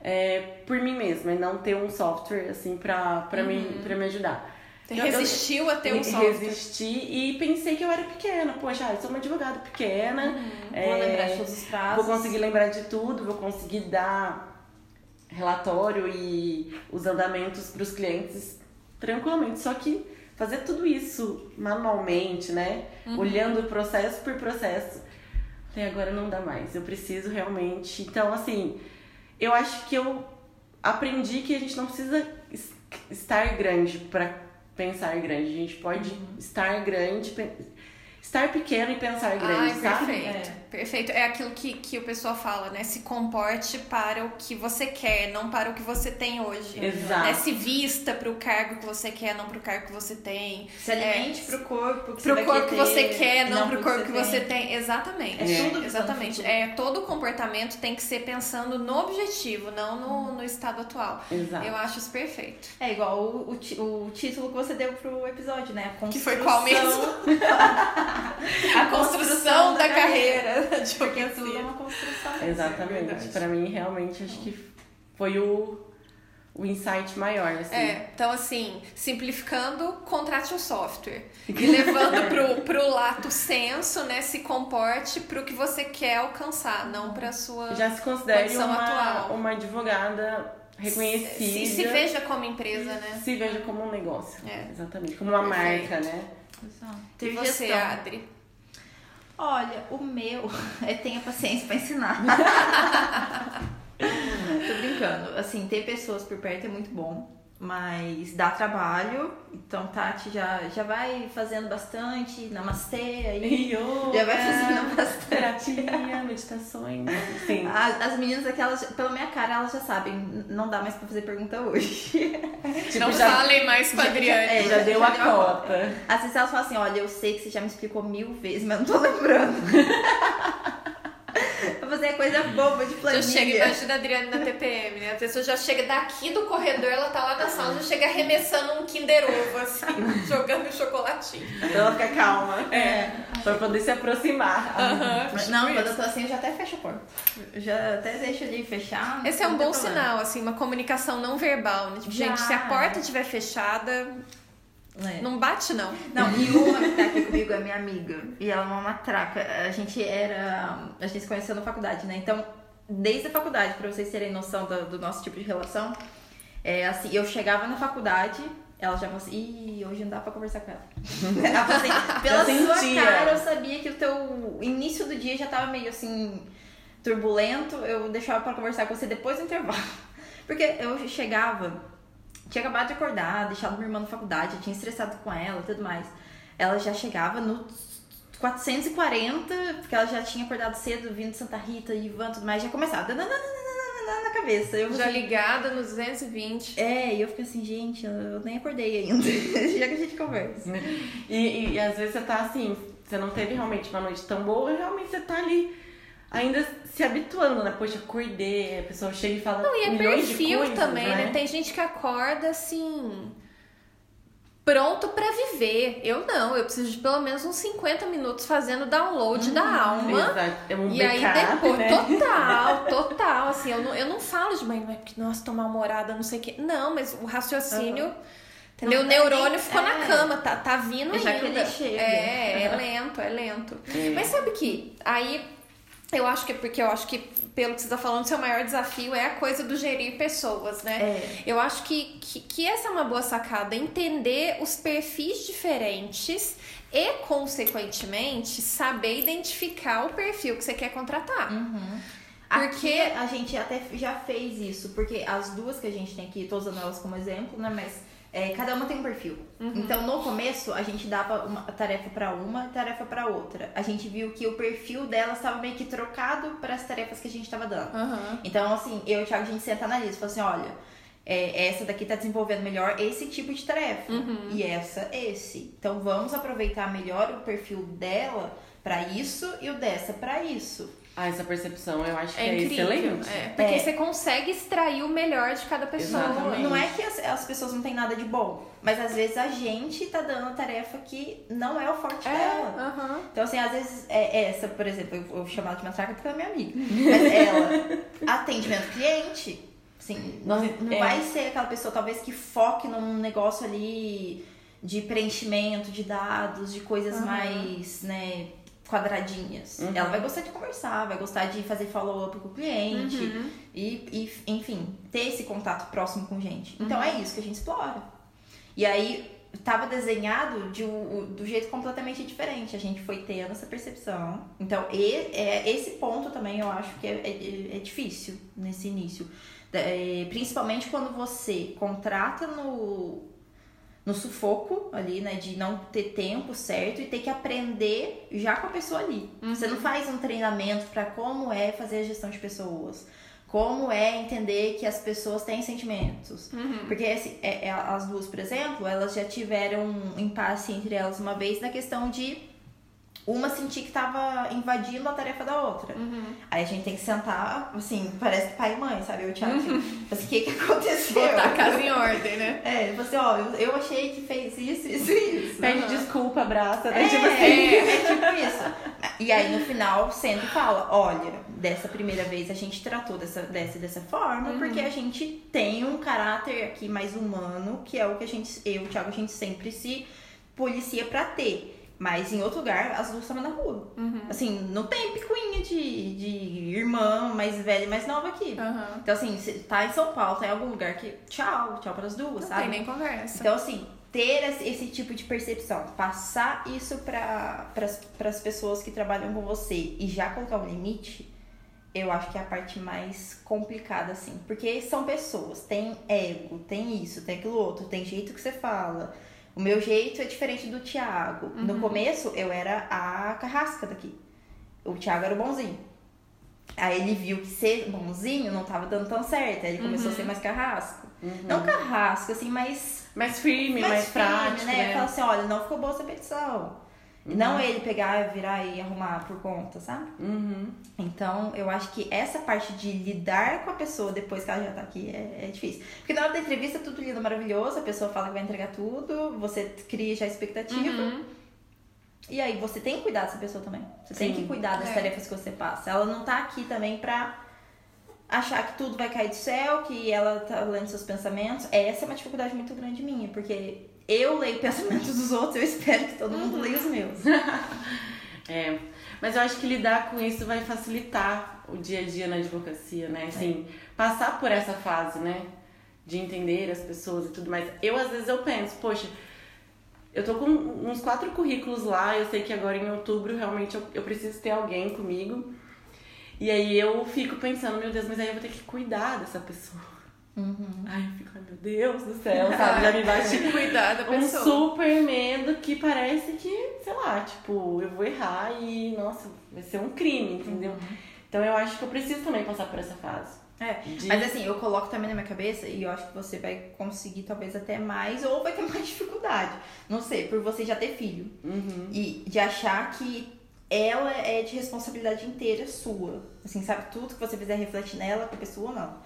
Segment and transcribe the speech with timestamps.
[0.00, 3.46] é, por mim mesma e não ter um software assim pra, uhum.
[3.46, 4.51] me, pra me ajudar.
[5.00, 6.32] Resistiu a ter um software?
[6.32, 8.52] Resisti e pensei que eu era pequena.
[8.54, 10.26] Poxa, eu sou uma advogada pequena.
[10.26, 10.50] Uhum.
[10.72, 12.06] É, vou lembrar de todos os prazos.
[12.06, 14.70] Vou conseguir lembrar de tudo, vou conseguir dar
[15.28, 18.58] relatório e os andamentos para os clientes
[19.00, 19.60] tranquilamente.
[19.60, 22.86] Só que fazer tudo isso manualmente, né?
[23.06, 23.18] Uhum.
[23.18, 25.00] Olhando processo por processo.
[25.70, 26.74] Até agora não dá mais.
[26.74, 28.02] Eu preciso realmente.
[28.02, 28.78] Então, assim,
[29.40, 30.24] eu acho que eu
[30.82, 32.26] aprendi que a gente não precisa
[33.10, 34.51] estar grande para
[34.82, 35.48] pensar grande.
[35.48, 36.38] A gente pode uhum.
[36.38, 37.30] estar grande
[38.22, 40.06] estar pequeno e pensar grande, Ai, sabe?
[40.06, 40.52] Perfeito, é.
[40.70, 41.12] perfeito.
[41.12, 42.84] É aquilo que, que o pessoal fala, né?
[42.84, 46.82] Se comporte para o que você quer, não para o que você tem hoje.
[46.82, 47.28] Exato.
[47.28, 50.14] É, se vista para o cargo que você quer, não para o cargo que você
[50.14, 50.68] tem.
[50.78, 53.80] Se alimente é, para o corpo que, pro corpo que você quer, não, não para
[53.80, 54.68] o corpo que você tem.
[54.68, 54.74] tem.
[54.74, 55.42] Exatamente.
[55.42, 56.46] É tudo Exatamente.
[56.46, 61.24] É, todo comportamento tem que ser pensando no objetivo, não no, no estado atual.
[61.30, 61.66] Exato.
[61.66, 62.68] Eu acho isso perfeito.
[62.78, 65.96] É igual o, o, o título que você deu pro episódio, né?
[66.10, 67.02] que foi qual mesmo?
[68.76, 70.42] a construção da, da carreira.
[70.42, 70.86] carreira.
[70.98, 72.48] Porque tudo é uma construção.
[72.48, 73.28] Exatamente.
[73.28, 74.72] Para mim, realmente, acho que
[75.16, 75.80] foi o,
[76.54, 77.52] o insight maior.
[77.52, 77.74] Assim.
[77.74, 81.22] É, então assim, simplificando, contrate um software.
[81.48, 84.22] E levando pro, pro lato senso, né?
[84.22, 89.36] Se comporte pro que você quer alcançar, não pra sua Já se considere uma, atual.
[89.36, 91.34] uma advogada reconhecida.
[91.34, 93.20] Se, se, veja como empresa, né?
[93.22, 94.40] Se veja como um negócio.
[94.48, 94.68] É.
[94.70, 95.14] Exatamente.
[95.16, 95.90] Como uma Perfeito.
[95.90, 96.24] marca, né?
[96.64, 96.96] Exato.
[97.20, 97.90] E você, gestão.
[97.90, 98.28] Adri?
[99.36, 100.50] Olha, o meu
[100.86, 102.22] é tenha paciência para ensinar.
[103.98, 105.38] Tô brincando.
[105.38, 109.30] Assim, ter pessoas por perto é muito bom mas dá trabalho.
[109.52, 113.72] Então, Tati já, já vai fazendo bastante, namastê aí.
[113.72, 115.74] Yoga, já vai fazendo bastante.
[115.76, 117.08] Terapia, meditações.
[117.46, 117.68] Sim.
[117.72, 120.44] As, as meninas aquelas, pela minha cara, elas já sabem.
[120.48, 122.36] Não dá mais pra fazer pergunta hoje.
[122.90, 124.44] Tipo, não já, falem mais com a Adriane.
[124.44, 125.60] É, já, já, deu já a deu cota.
[125.60, 125.94] cota.
[126.08, 128.64] Às vezes elas falam assim: olha, eu sei que você já me explicou mil vezes,
[128.64, 129.54] mas não tô lembrando.
[131.92, 133.22] Fazer coisa boba de planilha.
[133.22, 135.12] Já chega, imagina a Adriane na TPM, né?
[135.12, 138.80] A pessoa já chega daqui do corredor, ela tá lá na sala, já chega arremessando
[138.80, 139.86] um Kinder Ovo, assim,
[140.26, 141.46] jogando chocolatinho.
[141.60, 142.74] Pra ela ficar calma.
[142.74, 143.10] É.
[143.42, 144.74] Pra poder se aproximar.
[144.78, 147.00] Uhum, não, quando eu tô assim, eu já até fecho a porta.
[147.56, 149.20] Já até deixo ali fechar.
[149.26, 149.74] Esse é um bom problema.
[149.74, 151.98] sinal, assim, uma comunicação não verbal, né?
[152.00, 154.16] Tipo, gente, se a porta estiver fechada,
[155.00, 155.22] é.
[155.22, 155.92] Não bate, não.
[156.14, 158.22] Não, e uma que tá aqui comigo é minha amiga.
[158.38, 159.40] E ela é uma matraca.
[159.66, 160.90] A gente era.
[161.00, 162.16] A gente se conheceu na faculdade, né?
[162.16, 162.44] Então,
[162.88, 165.94] desde a faculdade, pra vocês terem noção do, do nosso tipo de relação,
[166.62, 168.42] é assim, eu chegava na faculdade,
[168.78, 170.82] ela já falou assim, ih, hoje não dá pra conversar com ela.
[171.48, 172.44] ela falou assim, pela
[172.76, 176.46] sua cara, eu sabia que o teu início do dia já tava meio assim,
[177.02, 179.82] turbulento, eu deixava pra conversar com você depois do intervalo.
[180.46, 181.91] Porque eu chegava
[182.50, 185.64] tinha acabado de acordar, deixado minha irmã na faculdade, eu tinha estressado com ela e
[185.64, 186.06] tudo mais.
[186.58, 187.66] Ela já chegava no
[188.38, 192.62] 440, porque ela já tinha acordado cedo, vindo de Santa Rita, Ivan e tudo mais,
[192.62, 193.24] já começava na
[194.42, 194.76] cabeça.
[194.76, 196.80] Eu Já ligada no 220.
[196.80, 199.22] É, e eu fico assim, gente, eu nem acordei ainda.
[199.78, 200.70] Já que a gente conversa.
[201.28, 204.42] E, e, e às vezes você tá assim, você não teve realmente uma noite tão
[204.42, 205.74] boa, realmente você tá ali
[206.32, 207.74] ainda se habituando, né?
[207.78, 209.62] Poxa, acordei, a pessoa chega e fala.
[209.62, 211.26] Não, e é perfil coisas, também, né?
[211.26, 211.30] né?
[211.32, 213.30] Tem gente que acorda assim.
[214.64, 216.00] Pronto pra viver.
[216.04, 220.20] Eu não, eu preciso de pelo menos uns 50 minutos fazendo download da alma.
[220.20, 221.88] Exato, é um E aí backup, depois, né?
[221.88, 226.14] total, total, assim, eu não, eu não falo de manhã, porque, nossa, tomar uma morada,
[226.14, 226.54] não sei o quê.
[226.58, 228.14] Não, mas o raciocínio,
[228.76, 229.00] entendeu?
[229.00, 229.98] O Não, neurônio é, ficou é.
[229.98, 231.60] na cama, tá, tá vindo Já que ainda.
[231.60, 232.00] ele chega.
[232.00, 233.76] É, é lento, é lento.
[233.92, 234.10] É.
[234.10, 235.44] Mas sabe que aí
[236.12, 237.18] eu acho que é porque eu acho que,
[237.54, 241.00] pelo que você tá falando, seu maior desafio é a coisa do gerir pessoas, né?
[241.00, 241.42] É.
[241.46, 246.56] Eu acho que, que, que essa é uma boa sacada, entender os perfis diferentes
[246.92, 251.48] e, consequentemente, saber identificar o perfil que você quer contratar.
[252.48, 256.26] Porque Porque- a gente até já fez isso, porque as duas que a gente tem
[256.26, 257.70] aqui, tô usando elas como exemplo, né?
[257.74, 259.36] Mas é, cada uma tem um perfil.
[259.60, 263.70] Então no começo a gente dava uma tarefa pra uma, tarefa pra outra.
[263.74, 267.28] A gente viu que o perfil delas estava meio que trocado para as tarefas que
[267.28, 267.94] a gente tava dando.
[267.94, 268.40] Aham.
[268.42, 270.74] Então, assim, eu e o Thiago, a gente senta na lista e fala assim, olha,
[271.26, 274.10] é, essa daqui tá desenvolvendo melhor esse tipo de tarefa.
[274.50, 275.74] E essa, esse.
[275.78, 280.90] Então, vamos aproveitar melhor o perfil dela pra isso e o dessa pra isso.
[281.14, 283.28] Ah, essa percepção eu acho que É, é, excelente.
[283.28, 283.78] É, porque É.
[283.78, 286.22] você consegue extrair o melhor de cada pessoa.
[286.24, 286.62] Exatamente.
[286.62, 289.48] Não é que as, as pessoas não têm nada de bom, mas às vezes a
[289.48, 292.74] gente tá dando a tarefa que não é o forte É, dela.
[292.98, 293.20] aham.
[293.30, 296.28] Então, assim, às vezes, é essa, por exemplo, eu vou chamar ela de matraca porque
[296.28, 296.78] ela é minha amiga.
[297.10, 297.98] Mas ela,
[298.40, 299.60] atendimento cliente,
[300.00, 300.98] assim, não, não É.
[300.98, 304.46] vai ser aquela pessoa, talvez, que foque num negócio ali
[304.82, 307.26] de preenchimento de dados, de coisas Aham.
[307.26, 308.46] mais, né,
[308.92, 309.78] quadradinhas.
[309.78, 309.92] Uhum.
[309.94, 313.50] Ela vai gostar de conversar, vai gostar de fazer follow-up com o cliente Uhum.
[313.74, 313.84] e,
[314.46, 316.76] e, enfim, ter esse contato próximo com gente.
[316.80, 317.04] Então Uhum.
[317.04, 318.02] é isso que a gente explora.
[318.76, 319.30] E aí
[319.64, 322.74] tava desenhado de um- do jeito completamente diferente.
[322.74, 324.44] A gente foi tendo essa percepção.
[324.58, 329.26] Então, e, é, esse ponto também eu acho que é, é- é difícil nesse início.
[329.74, 333.31] É, principalmente quando você contrata no,
[334.04, 335.34] no sufoco ali, né?
[335.36, 339.30] De não ter tempo certo e ter que aprender já com a pessoa ali.
[339.40, 343.06] Você não faz um treinamento para como é fazer a gestão de pessoas.
[343.46, 346.50] Como é entender que as pessoas têm sentimentos.
[346.52, 346.86] Uhum.
[346.88, 351.20] Porque assim, é- é, as duas, por exemplo, elas já tiveram um impasse entre elas
[351.20, 352.38] uma vez na questão de
[353.26, 355.94] uma sentir que estava invadindo a tarefa da outra.
[355.96, 356.24] Uhum.
[356.50, 359.22] Aí a gente tem que sentar, assim, parece que pai e mãe, sabe?
[359.22, 361.22] Eu e o Thiago, assim, assim, o que que aconteceu?
[361.22, 362.60] Botar a casa em ordem, né?
[362.64, 365.60] É, assim, ó, eu, eu achei que fez isso, isso e isso.
[365.60, 365.86] Pede Aham.
[365.96, 367.04] desculpa, abraça, né?
[367.04, 367.42] É, Tipo assim.
[367.42, 368.92] é, é tipo isso.
[369.20, 373.42] E aí no final senta e fala, olha, dessa primeira vez a gente tratou dessa,
[373.42, 374.58] dessa, dessa forma, Uhum.
[374.58, 378.60] porque a gente tem um caráter aqui mais humano, que é o que a gente,
[378.64, 380.04] eu e o Thiago, a gente sempre se
[380.56, 381.78] policia pra ter.
[382.02, 383.86] Mas em outro lugar, as duas estavam na rua.
[383.96, 384.22] Uhum.
[384.28, 388.58] Assim, não tem picuinha de, de irmã mais velha e mais nova aqui.
[388.58, 388.98] Aham.
[389.00, 391.12] Então, assim, você tá em São Paulo, tá em algum lugar que.
[391.28, 392.62] Tchau, tchau pras duas, Não sabe?
[392.62, 393.38] tem nem conversa.
[393.38, 397.70] Então, assim, ter esse, tipo de percepção, passar isso para
[398.24, 401.32] as pessoas que trabalham com você e já colocar um limite,
[401.94, 404.40] eu acho que é a parte mais complicada, assim.
[404.48, 409.14] Porque são pessoas, tem ego, tem isso, tem aquilo outro, tem jeito que você fala.
[409.54, 411.48] O meu jeito é diferente do Thiago.
[411.54, 414.18] No começo, eu era a carrasca daqui.
[414.84, 415.78] O Thiago era o bonzinho.
[416.76, 419.66] Aí ele viu que ser bonzinho não tava dando tão certo.
[419.66, 421.06] Aí ele começou a ser mais carrasco.
[421.44, 424.76] Não carrasco, assim, mas Mais firme, mais, mais firme, prático, né?
[424.88, 424.92] né?
[424.94, 426.76] Fala assim, olha, não ficou boa essa petição.
[427.24, 430.10] E Não ele pegar, virar e arrumar por conta, sabe?
[430.18, 430.66] Uhum.
[430.98, 434.72] Então, eu acho que essa parte de lidar com a pessoa depois que ela já
[434.72, 435.84] tá aqui é, é difícil.
[435.98, 439.38] Porque na hora da entrevista tudo lindo, maravilhoso, a pessoa fala que vai entregar tudo,
[439.38, 441.00] você cria já a expectativa.
[441.02, 441.24] Uhum.
[442.28, 443.84] E aí você tem que cuidar dessa pessoa também.
[444.04, 444.42] Você tem Sim.
[444.42, 444.94] que cuidar das É.
[444.94, 445.90] tarefas que você passa.
[445.90, 447.38] Ela não tá aqui também pra
[448.28, 451.68] achar que tudo vai cair do céu, que ela tá lendo seus pensamentos.
[451.70, 456.08] Essa é uma dificuldade muito grande minha, porque eu leio pensamentos dos outros, eu espero
[456.08, 457.18] que todo mundo leia os meus.
[458.48, 458.76] É,
[459.20, 463.08] mas eu acho que lidar com isso vai facilitar o dia a dia na advocacia,
[463.08, 463.26] né?
[463.28, 465.46] Assim, passar por essa fase, né?
[466.04, 467.70] De entender as pessoas e tudo mais.
[467.80, 469.08] Eu, às vezes, eu penso, poxa,
[470.12, 473.86] eu tô com uns quatro currículos lá, eu sei que agora em outubro realmente eu,
[473.94, 475.54] eu preciso ter alguém comigo.
[476.40, 479.38] E aí eu fico pensando, meu Deus, mas aí eu vou ter que cuidar dessa
[479.38, 479.91] pessoa.
[480.36, 482.82] Ai, eu fico, ai meu Deus do céu, sabe?
[482.82, 484.44] Já me bate Cuidar da um pessoa.
[484.44, 489.78] super medo que parece que, sei lá, tipo, eu vou errar e, nossa, vai ser
[489.78, 490.74] um crime, entendeu?
[491.28, 493.42] Então eu acho que eu preciso também passar por essa fase.
[493.60, 494.06] É, de...
[494.08, 497.22] mas assim, eu coloco também na minha cabeça e eu acho que você vai conseguir
[497.22, 499.52] talvez até mais ou vai ter mais dificuldade.
[499.88, 501.30] Não sei, por você já ter filho.
[501.44, 501.88] Uhum.
[501.92, 503.32] E de achar que
[503.70, 506.22] ela é de responsabilidade inteira sua.
[506.44, 508.96] Assim, sabe, tudo que você fizer reflete nela, pra pessoa não.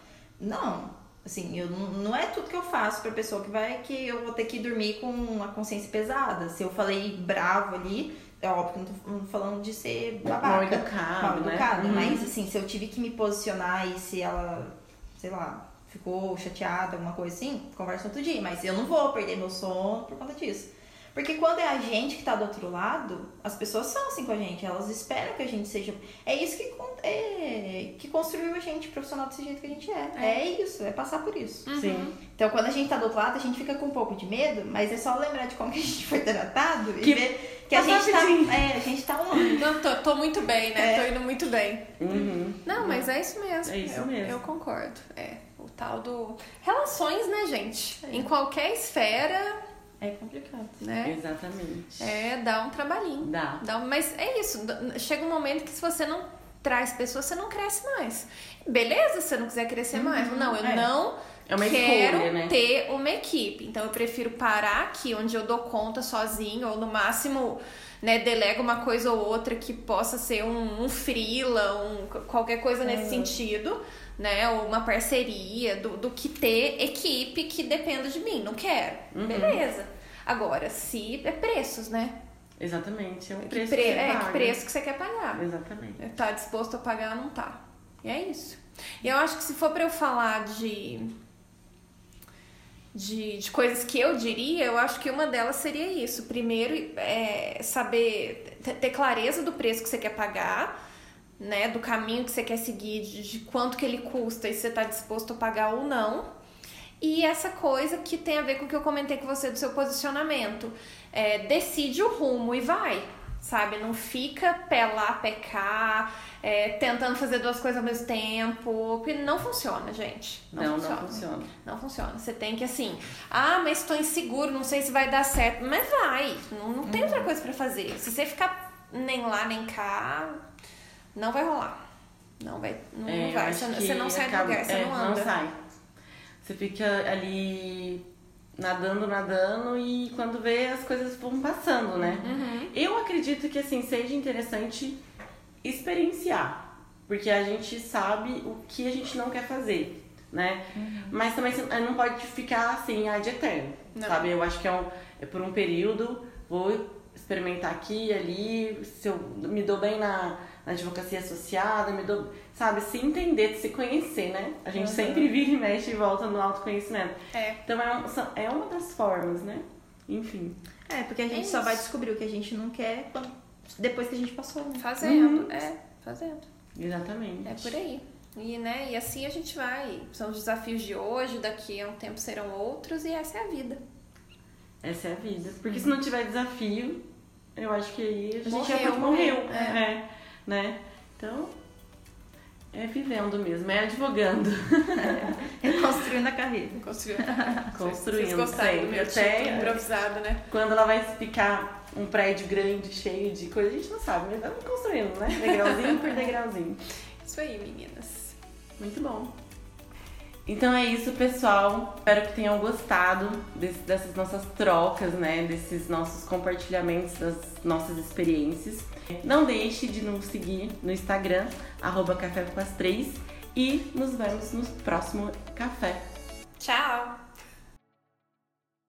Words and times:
Não. 0.41 0.96
Assim, 1.27 1.59
eu, 1.59 1.69
não 1.69 2.15
é 2.15 2.27
tudo 2.27 2.49
que 2.49 2.55
eu 2.55 2.63
faço 2.63 3.03
pra 3.03 3.11
pessoa 3.11 3.43
que 3.43 3.51
vai 3.51 3.79
que 3.83 4.07
eu 4.07 4.23
vou 4.23 4.33
ter 4.33 4.45
que 4.45 4.61
dormir 4.61 5.01
com 5.01 5.43
a 5.43 5.49
consciência 5.49 5.91
pesada. 5.91 6.49
Se 6.49 6.63
eu 6.63 6.71
falei 6.71 7.17
bravo 7.17 7.75
ali, 7.75 8.17
é 8.41 8.49
óbvio 8.49 8.85
que 8.85 8.93
eu 8.93 9.13
não 9.13 9.19
tô 9.19 9.27
falando 9.27 9.61
de 9.61 9.75
ser 9.75 10.23
babaca. 10.23 10.47
Mal 10.47 10.63
educado, 10.63 11.23
mal 11.27 11.41
né? 11.41 11.55
educado, 11.55 11.89
né? 11.89 11.93
Mas 11.95 12.23
assim, 12.23 12.49
se 12.49 12.57
eu 12.57 12.65
tive 12.65 12.87
que 12.87 13.01
me 13.01 13.11
posicionar 13.11 13.89
e 13.89 13.99
se 13.99 14.23
ela, 14.23 14.73
sei 15.19 15.31
lá, 15.31 15.69
ficou 15.89 16.39
chateada, 16.39 16.93
alguma 16.93 17.13
coisa 17.13 17.35
assim, 17.35 17.69
conversa 17.77 18.07
outro 18.07 18.23
dia. 18.23 18.41
Mas 18.41 18.63
eu 18.63 18.75
não 18.75 18.87
vou 18.87 19.13
perder 19.13 19.37
meu 19.37 19.51
sono 19.51 20.05
por 20.05 20.17
conta 20.17 20.33
disso. 20.33 20.76
Porque 21.17 21.37
quando 21.37 21.61
é 21.61 21.67
a 21.67 21.79
gente 21.79 22.17
que 22.17 22.23
tá 22.23 22.35
do 22.35 22.43
outro 22.43 22.71
lado, 22.71 23.27
as 23.43 23.57
pessoas 23.57 23.87
são 23.87 24.09
assim 24.09 24.27
com 24.27 24.33
a 24.33 24.37
gente, 24.37 24.67
elas 24.67 24.91
esperam 24.91 25.33
que 25.33 25.43
a 25.43 25.49
gente 25.49 25.67
seja. 25.67 25.95
É 26.27 26.35
isso 26.35 26.59
que, 26.59 26.75
é, 27.03 27.95
que 27.99 28.07
construiu 28.09 28.55
a 28.55 28.61
gente 28.61 28.89
profissional 28.89 29.27
desse 29.27 29.43
jeito 29.43 29.59
que 29.59 29.67
a 29.67 29.71
gente 29.71 29.91
é. 29.91 30.11
É, 30.15 30.27
é 30.27 30.61
isso, 30.61 30.85
é 30.85 30.91
passar 30.91 31.25
por 31.25 31.35
isso. 31.35 31.71
Uhum. 31.71 31.81
Sim. 31.81 32.15
Então 32.35 32.51
quando 32.51 32.67
a 32.67 32.71
gente 32.71 32.91
tá 32.91 32.99
do 32.99 33.05
outro 33.05 33.17
lado, 33.17 33.37
a 33.37 33.41
gente 33.41 33.57
fica 33.57 33.77
com 33.77 33.87
um 33.87 33.91
pouco 33.93 34.15
de 34.15 34.27
medo, 34.27 34.63
mas 34.71 34.93
é 34.93 34.99
só 34.99 35.17
lembrar 35.17 35.47
de 35.47 35.55
como 35.55 35.73
que 35.73 35.79
a 35.79 35.83
gente 35.83 36.05
foi 36.07 36.21
tratado 36.21 36.93
que... 36.93 37.11
e 37.11 37.15
ver 37.15 37.63
que 37.67 37.75
a 37.75 37.83
gente, 37.83 38.13
tá, 38.13 38.55
é, 38.55 38.77
a 38.77 38.81
gente 38.81 39.03
tá 39.03 39.23
um 39.23 39.59
Não, 39.59 39.81
tô, 39.81 39.97
tô 39.97 40.17
muito 40.17 40.43
bem, 40.43 40.75
né? 40.75 40.93
É. 40.93 41.01
Tô 41.01 41.15
indo 41.15 41.21
muito 41.21 41.47
bem. 41.47 41.83
Uhum. 41.99 42.53
Não, 42.67 42.87
mas 42.87 43.09
é 43.09 43.23
isso 43.23 43.41
mesmo. 43.41 43.73
É 43.73 43.79
isso 43.79 44.01
eu, 44.01 44.07
mesmo. 44.07 44.33
Eu 44.33 44.41
concordo. 44.41 45.01
É. 45.17 45.39
O 45.59 45.69
tal 45.71 46.01
do. 46.01 46.37
Relações, 46.61 47.27
né, 47.27 47.47
gente? 47.47 48.05
É. 48.05 48.15
Em 48.15 48.23
qualquer 48.23 48.75
esfera 48.75 49.65
é 50.01 50.11
complicado. 50.11 50.69
Né? 50.81 51.15
Exatamente. 51.17 52.03
É, 52.03 52.39
dá 52.39 52.65
um 52.65 52.71
trabalhinho. 52.71 53.27
Dá. 53.27 53.61
dá 53.63 53.79
mas 53.79 54.15
é 54.19 54.39
isso. 54.39 54.67
Chega 54.99 55.25
um 55.25 55.31
momento 55.31 55.65
que 55.65 55.71
se 55.71 55.81
você 55.81 56.07
não 56.07 56.25
traz 56.63 56.93
pessoas, 56.93 57.25
você 57.25 57.35
não 57.35 57.49
cresce 57.49 57.85
mais. 57.97 58.27
Beleza 58.67 59.21
se 59.21 59.29
você 59.29 59.37
não 59.37 59.47
quiser 59.47 59.67
crescer 59.67 59.99
uhum. 59.99 60.05
mais. 60.05 60.37
Não, 60.37 60.55
eu 60.57 60.65
é. 60.65 60.77
não 60.77 61.15
é 61.49 61.71
quero 61.71 62.17
escolha, 62.17 62.33
né? 62.33 62.47
ter 62.49 62.91
uma 62.91 63.11
equipe. 63.11 63.65
Então 63.65 63.85
eu 63.85 63.91
prefiro 63.91 64.31
parar 64.31 64.83
aqui 64.83 65.15
onde 65.15 65.35
eu 65.37 65.47
dou 65.47 65.59
conta 65.59 66.03
sozinho, 66.03 66.69
ou 66.69 66.77
no 66.77 66.87
máximo, 66.87 67.61
né, 68.03 68.19
delego 68.19 68.63
uma 68.63 68.85
coisa 68.85 69.13
ou 69.13 69.27
outra 69.27 69.55
que 69.55 69.73
possa 69.73 70.19
ser 70.19 70.45
um, 70.45 70.83
um 70.83 70.89
freela, 70.89 71.85
um, 71.85 72.07
qualquer 72.27 72.59
coisa 72.59 72.85
nesse 72.85 73.05
uhum. 73.05 73.25
sentido 73.25 73.81
né? 74.19 74.49
Ou 74.51 74.67
uma 74.67 74.81
parceria, 74.83 75.77
do, 75.77 75.97
do 75.97 76.11
que 76.11 76.29
ter 76.29 76.83
equipe 76.83 77.45
que 77.45 77.63
dependa 77.63 78.09
de 78.09 78.21
mim. 78.21 78.43
Não 78.43 78.55
quero. 78.55 78.97
Uhum. 79.15 79.27
Beleza. 79.27 79.87
Agora, 80.25 80.69
se 80.71 81.21
é 81.25 81.33
preços, 81.33 81.89
né? 81.89 82.23
Exatamente, 82.59 83.33
é 83.33 83.37
o 83.37 83.41
preço 83.41 83.71
que, 83.71 83.77
pre 83.77 83.83
que 83.83 83.93
você 83.93 83.99
é, 83.99 84.13
paga. 84.13 84.25
que 84.25 84.33
preço 84.33 84.67
que 84.67 84.73
você 84.73 84.81
quer 84.81 84.97
pagar. 84.97 85.43
Exatamente. 85.43 86.09
Tá 86.17 86.33
disposto 86.33 86.77
a 86.77 86.79
pagar, 86.79 87.15
não 87.15 87.29
tá. 87.29 87.61
E 88.03 88.09
é 88.09 88.23
isso. 88.23 88.59
E 89.05 89.09
eu 89.09 89.17
acho 89.19 89.37
que 89.37 89.43
se 89.43 89.55
for 89.55 89.71
para 89.71 89.85
eu 89.85 89.91
falar 89.91 90.45
de, 90.45 91.11
de, 92.95 93.39
de 93.39 93.51
coisas 93.51 93.85
que 93.85 94.01
eu 94.01 94.17
diria, 94.17 94.65
eu 94.65 94.79
acho 94.79 95.01
que 95.01 95.11
uma 95.11 95.27
delas 95.27 95.57
seria 95.57 95.93
isso. 95.93 96.25
Primeiro, 96.25 96.93
é 96.97 97.61
saber 97.63 98.59
ter 98.81 98.91
clareza 98.91 99.43
do 99.43 99.53
preço 99.53 99.83
que 99.83 99.89
você 99.89 99.99
quer 99.99 100.15
pagar 100.15 100.86
né, 101.39 101.69
do 101.69 101.79
caminho 101.79 102.25
que 102.25 102.31
você 102.31 102.43
quer 102.43 102.57
seguir, 102.57 103.03
de, 103.03 103.23
de 103.23 103.39
quanto 103.41 103.77
que 103.77 103.85
ele 103.85 103.99
custa 103.99 104.49
e 104.49 104.55
se 104.55 104.63
você 104.63 104.69
está 104.69 104.85
disposto 104.85 105.35
a 105.35 105.37
pagar 105.37 105.75
ou 105.75 105.85
não. 105.85 106.37
E 107.01 107.25
essa 107.25 107.51
coisa 107.51 107.99
que 107.99 108.17
tem 108.17 108.39
a 108.39 108.43
ver 108.43 108.57
com 108.57 108.65
o 108.65 108.69
que 108.69 108.75
eu 108.75 108.81
comentei 108.81 109.19
com 109.19 109.27
você 109.27 109.51
do 109.51 109.59
seu 109.59 109.71
posicionamento. 109.71 110.73
É, 111.13 111.41
decide 111.41 112.03
o 112.03 112.09
rumo 112.09 112.55
e 112.55 112.61
vai, 112.61 113.03
sabe? 113.39 113.77
Não 113.77 113.93
fica 113.93 114.55
pé 114.69 114.87
cá, 115.51 116.11
é, 116.43 116.71
tentando 116.71 117.17
fazer 117.17 117.39
duas 117.39 117.61
coisas 117.61 117.77
ao 117.79 117.85
mesmo 117.85 118.07
tempo. 118.07 118.99
Porque 118.99 119.13
não 119.13 119.39
funciona, 119.39 119.93
gente. 119.93 120.43
Não, 120.51 120.63
não 120.63 120.81
funciona. 120.81 120.97
Não 121.01 121.09
funciona. 121.09 121.45
Não 121.67 121.79
funciona. 121.79 122.19
Você 122.19 122.33
tem 122.33 122.57
que, 122.57 122.65
assim, 122.65 122.99
ah, 123.31 123.61
mas 123.63 123.81
estou 123.81 123.97
inseguro, 123.97 124.51
não 124.51 124.65
sei 124.65 124.81
se 124.81 124.91
vai 124.91 125.11
dar 125.11 125.25
certo. 125.25 125.65
Mas 125.65 125.87
vai, 125.91 126.35
não, 126.51 126.71
não 126.71 126.89
tem 126.89 127.03
uhum. 127.03 127.09
outra 127.09 127.25
coisa 127.25 127.43
para 127.43 127.53
fazer. 127.53 127.99
Se 127.99 128.11
você 128.11 128.25
ficar 128.25 128.73
nem 128.91 129.21
lá, 129.23 129.45
nem 129.45 129.67
cá, 129.67 130.35
não 131.17 131.33
vai 131.33 131.45
rolar. 131.45 131.87
Não 132.45 132.61
vai, 132.61 132.79
não, 132.93 133.09
é, 133.09 133.27
não 133.27 133.33
vai. 133.33 133.53
Você, 133.53 133.67
você, 133.67 133.95
não 133.95 134.11
sai 134.11 134.27
acaba, 134.27 134.45
do 134.45 134.51
lugar, 134.51 134.65
você 134.65 134.73
é, 134.73 134.85
não 134.85 134.95
anda. 134.95 135.09
Não 135.09 135.25
sai. 135.25 135.51
Você 136.43 136.55
fica 136.55 137.11
ali 137.11 138.05
nadando, 138.59 139.07
nadando 139.07 139.79
e 139.79 140.11
quando 140.15 140.41
vê 140.41 140.69
as 140.69 140.85
coisas 140.85 141.17
vão 141.17 141.41
passando, 141.41 141.97
né? 141.99 142.19
Uhum. 142.25 142.71
Eu 142.75 142.99
acredito 142.99 143.49
que 143.49 143.59
assim 143.59 143.83
seja 143.83 144.15
interessante 144.15 144.99
experienciar, 145.65 146.79
porque 147.09 147.31
a 147.31 147.43
gente 147.43 147.81
sabe 147.81 148.43
o 148.45 148.63
que 148.69 148.87
a 148.87 148.91
gente 148.91 149.17
não 149.17 149.31
quer 149.31 149.47
fazer, 149.47 150.05
né? 150.31 150.65
Uhum. 150.77 151.03
Mas 151.11 151.35
também 151.35 151.53
não 151.85 151.95
pode 151.95 152.27
ficar 152.27 152.75
assim, 152.75 153.09
ah, 153.09 153.19
de 153.19 153.31
eterno, 153.31 153.73
não. 153.95 154.07
sabe? 154.07 154.31
Eu 154.31 154.43
acho 154.43 154.61
que 154.61 154.69
é, 154.69 154.73
um, 154.73 154.85
é 155.21 155.27
por 155.27 155.41
um 155.41 155.53
período, 155.53 156.27
vou 156.49 156.95
experimentar 157.15 157.73
aqui 157.73 158.13
ali, 158.13 158.85
se 158.85 159.09
eu 159.09 159.19
me 159.37 159.63
dou 159.63 159.79
bem 159.79 159.99
na 159.99 160.39
na 160.67 160.73
advocacia 160.73 161.21
associada, 161.21 161.93
me 161.93 162.03
dou, 162.03 162.33
sabe, 162.53 162.81
se 162.81 162.99
entender, 162.99 163.55
se 163.55 163.69
conhecer, 163.69 164.33
né? 164.33 164.53
A 164.65 164.71
gente 164.71 164.89
uhum. 164.89 164.95
sempre 164.95 165.29
vive 165.29 165.53
e 165.53 165.57
mexe 165.57 165.93
e 165.93 165.95
volta 165.95 166.27
no 166.27 166.43
autoconhecimento. 166.43 167.15
É. 167.33 167.53
Então 167.65 167.81
é, 167.81 167.97
um, 167.97 168.05
é 168.35 168.51
uma 168.51 168.67
das 168.67 168.93
formas, 168.93 169.43
né? 169.43 169.63
Enfim. 170.09 170.57
É, 170.89 171.05
porque 171.05 171.23
a 171.23 171.29
gente 171.29 171.43
é 171.43 171.45
só 171.45 171.63
vai 171.63 171.77
descobrir 171.77 172.11
o 172.11 172.17
que 172.17 172.25
a 172.25 172.29
gente 172.29 172.55
não 172.57 172.71
quer 172.71 173.13
depois 173.79 174.09
que 174.09 174.17
a 174.17 174.19
gente 174.19 174.33
passou. 174.33 174.65
Né? 174.65 174.79
Fazendo, 174.81 175.45
uhum. 175.45 175.53
é, 175.53 175.77
fazendo. 176.01 176.41
Exatamente. 176.77 177.49
É 177.49 177.55
por 177.55 177.75
aí. 177.75 178.01
E, 178.37 178.59
né, 178.59 178.89
e 178.91 178.97
assim 178.97 179.25
a 179.25 179.31
gente 179.31 179.55
vai. 179.55 180.03
São 180.13 180.31
os 180.31 180.39
desafios 180.39 180.83
de 180.83 180.97
hoje, 180.97 181.39
daqui 181.39 181.81
a 181.81 181.89
um 181.89 181.95
tempo 181.95 182.19
serão 182.19 182.51
outros, 182.51 183.05
e 183.05 183.13
essa 183.13 183.39
é 183.39 183.45
a 183.45 183.47
vida. 183.47 183.79
Essa 184.83 185.09
é 185.09 185.13
a 185.13 185.15
vida. 185.15 185.51
Porque 185.63 185.79
se 185.79 185.89
não 185.89 186.01
tiver 186.01 186.25
desafio, 186.27 187.03
eu 187.57 187.73
acho 187.73 187.95
que 187.95 188.03
aí 188.03 188.29
a 188.31 188.39
gente 188.39 188.51
morreu, 188.51 188.79
já 188.79 188.99
morreu. 188.99 189.37
É. 189.51 189.93
é 189.93 190.16
né? 190.47 190.79
Então, 191.17 191.49
é 192.73 192.87
vivendo 192.87 193.39
mesmo, 193.39 193.71
é 193.71 193.81
advogando. 193.81 194.51
É, 195.63 195.73
construindo 195.81 196.27
a 196.29 196.33
carreira. 196.33 196.69
Construindo. 196.85 197.25
construindo 197.77 198.27
Vocês 198.27 198.35
gostaram 198.35 198.71
sempre. 198.71 198.87
do 198.87 198.93
meu 198.93 199.03
Até 199.03 199.57
improvisado, 199.57 200.21
né? 200.21 200.43
Quando 200.51 200.73
ela 200.73 200.85
vai 200.85 201.03
ficar 201.03 201.85
um 201.97 202.07
prédio 202.07 202.47
grande, 202.47 202.93
cheio 202.93 203.33
de 203.35 203.47
coisa, 203.47 203.71
a 203.71 203.73
gente 203.73 203.89
não 203.89 203.99
sabe, 203.99 204.27
mas 204.27 204.37
estamos 204.37 204.63
construindo, 204.63 205.19
né? 205.19 205.29
Degrauzinho 205.29 205.99
por 205.99 206.11
degrauzinho. 206.11 206.77
Isso 207.27 207.41
aí, 207.41 207.59
meninas. 207.59 208.37
Muito 208.79 209.01
bom. 209.01 209.33
Então 210.47 210.73
é 210.73 210.85
isso, 210.85 211.11
pessoal. 211.13 211.95
Espero 211.97 212.29
que 212.29 212.35
tenham 212.35 212.59
gostado 212.59 213.29
desse, 213.57 213.81
dessas 213.81 214.15
nossas 214.15 214.45
trocas, 214.57 215.13
né? 215.15 215.47
Desses 215.49 215.89
nossos 215.89 216.29
compartilhamentos 216.29 217.15
das 217.15 217.37
nossas 217.65 217.99
experiências. 217.99 218.85
Não 219.25 219.45
deixe 219.45 219.87
de 219.87 220.03
nos 220.03 220.27
seguir 220.27 220.71
no 220.83 220.93
Instagram, 220.93 221.47
arroba 221.81 222.15
Café 222.15 222.45
com 222.45 222.61
as 222.61 222.71
Três, 222.77 223.15
e 223.55 223.91
nos 223.95 224.15
vemos 224.15 224.53
no 224.53 224.65
próximo 224.83 225.31
café. 225.55 226.03
Tchau! 226.59 227.26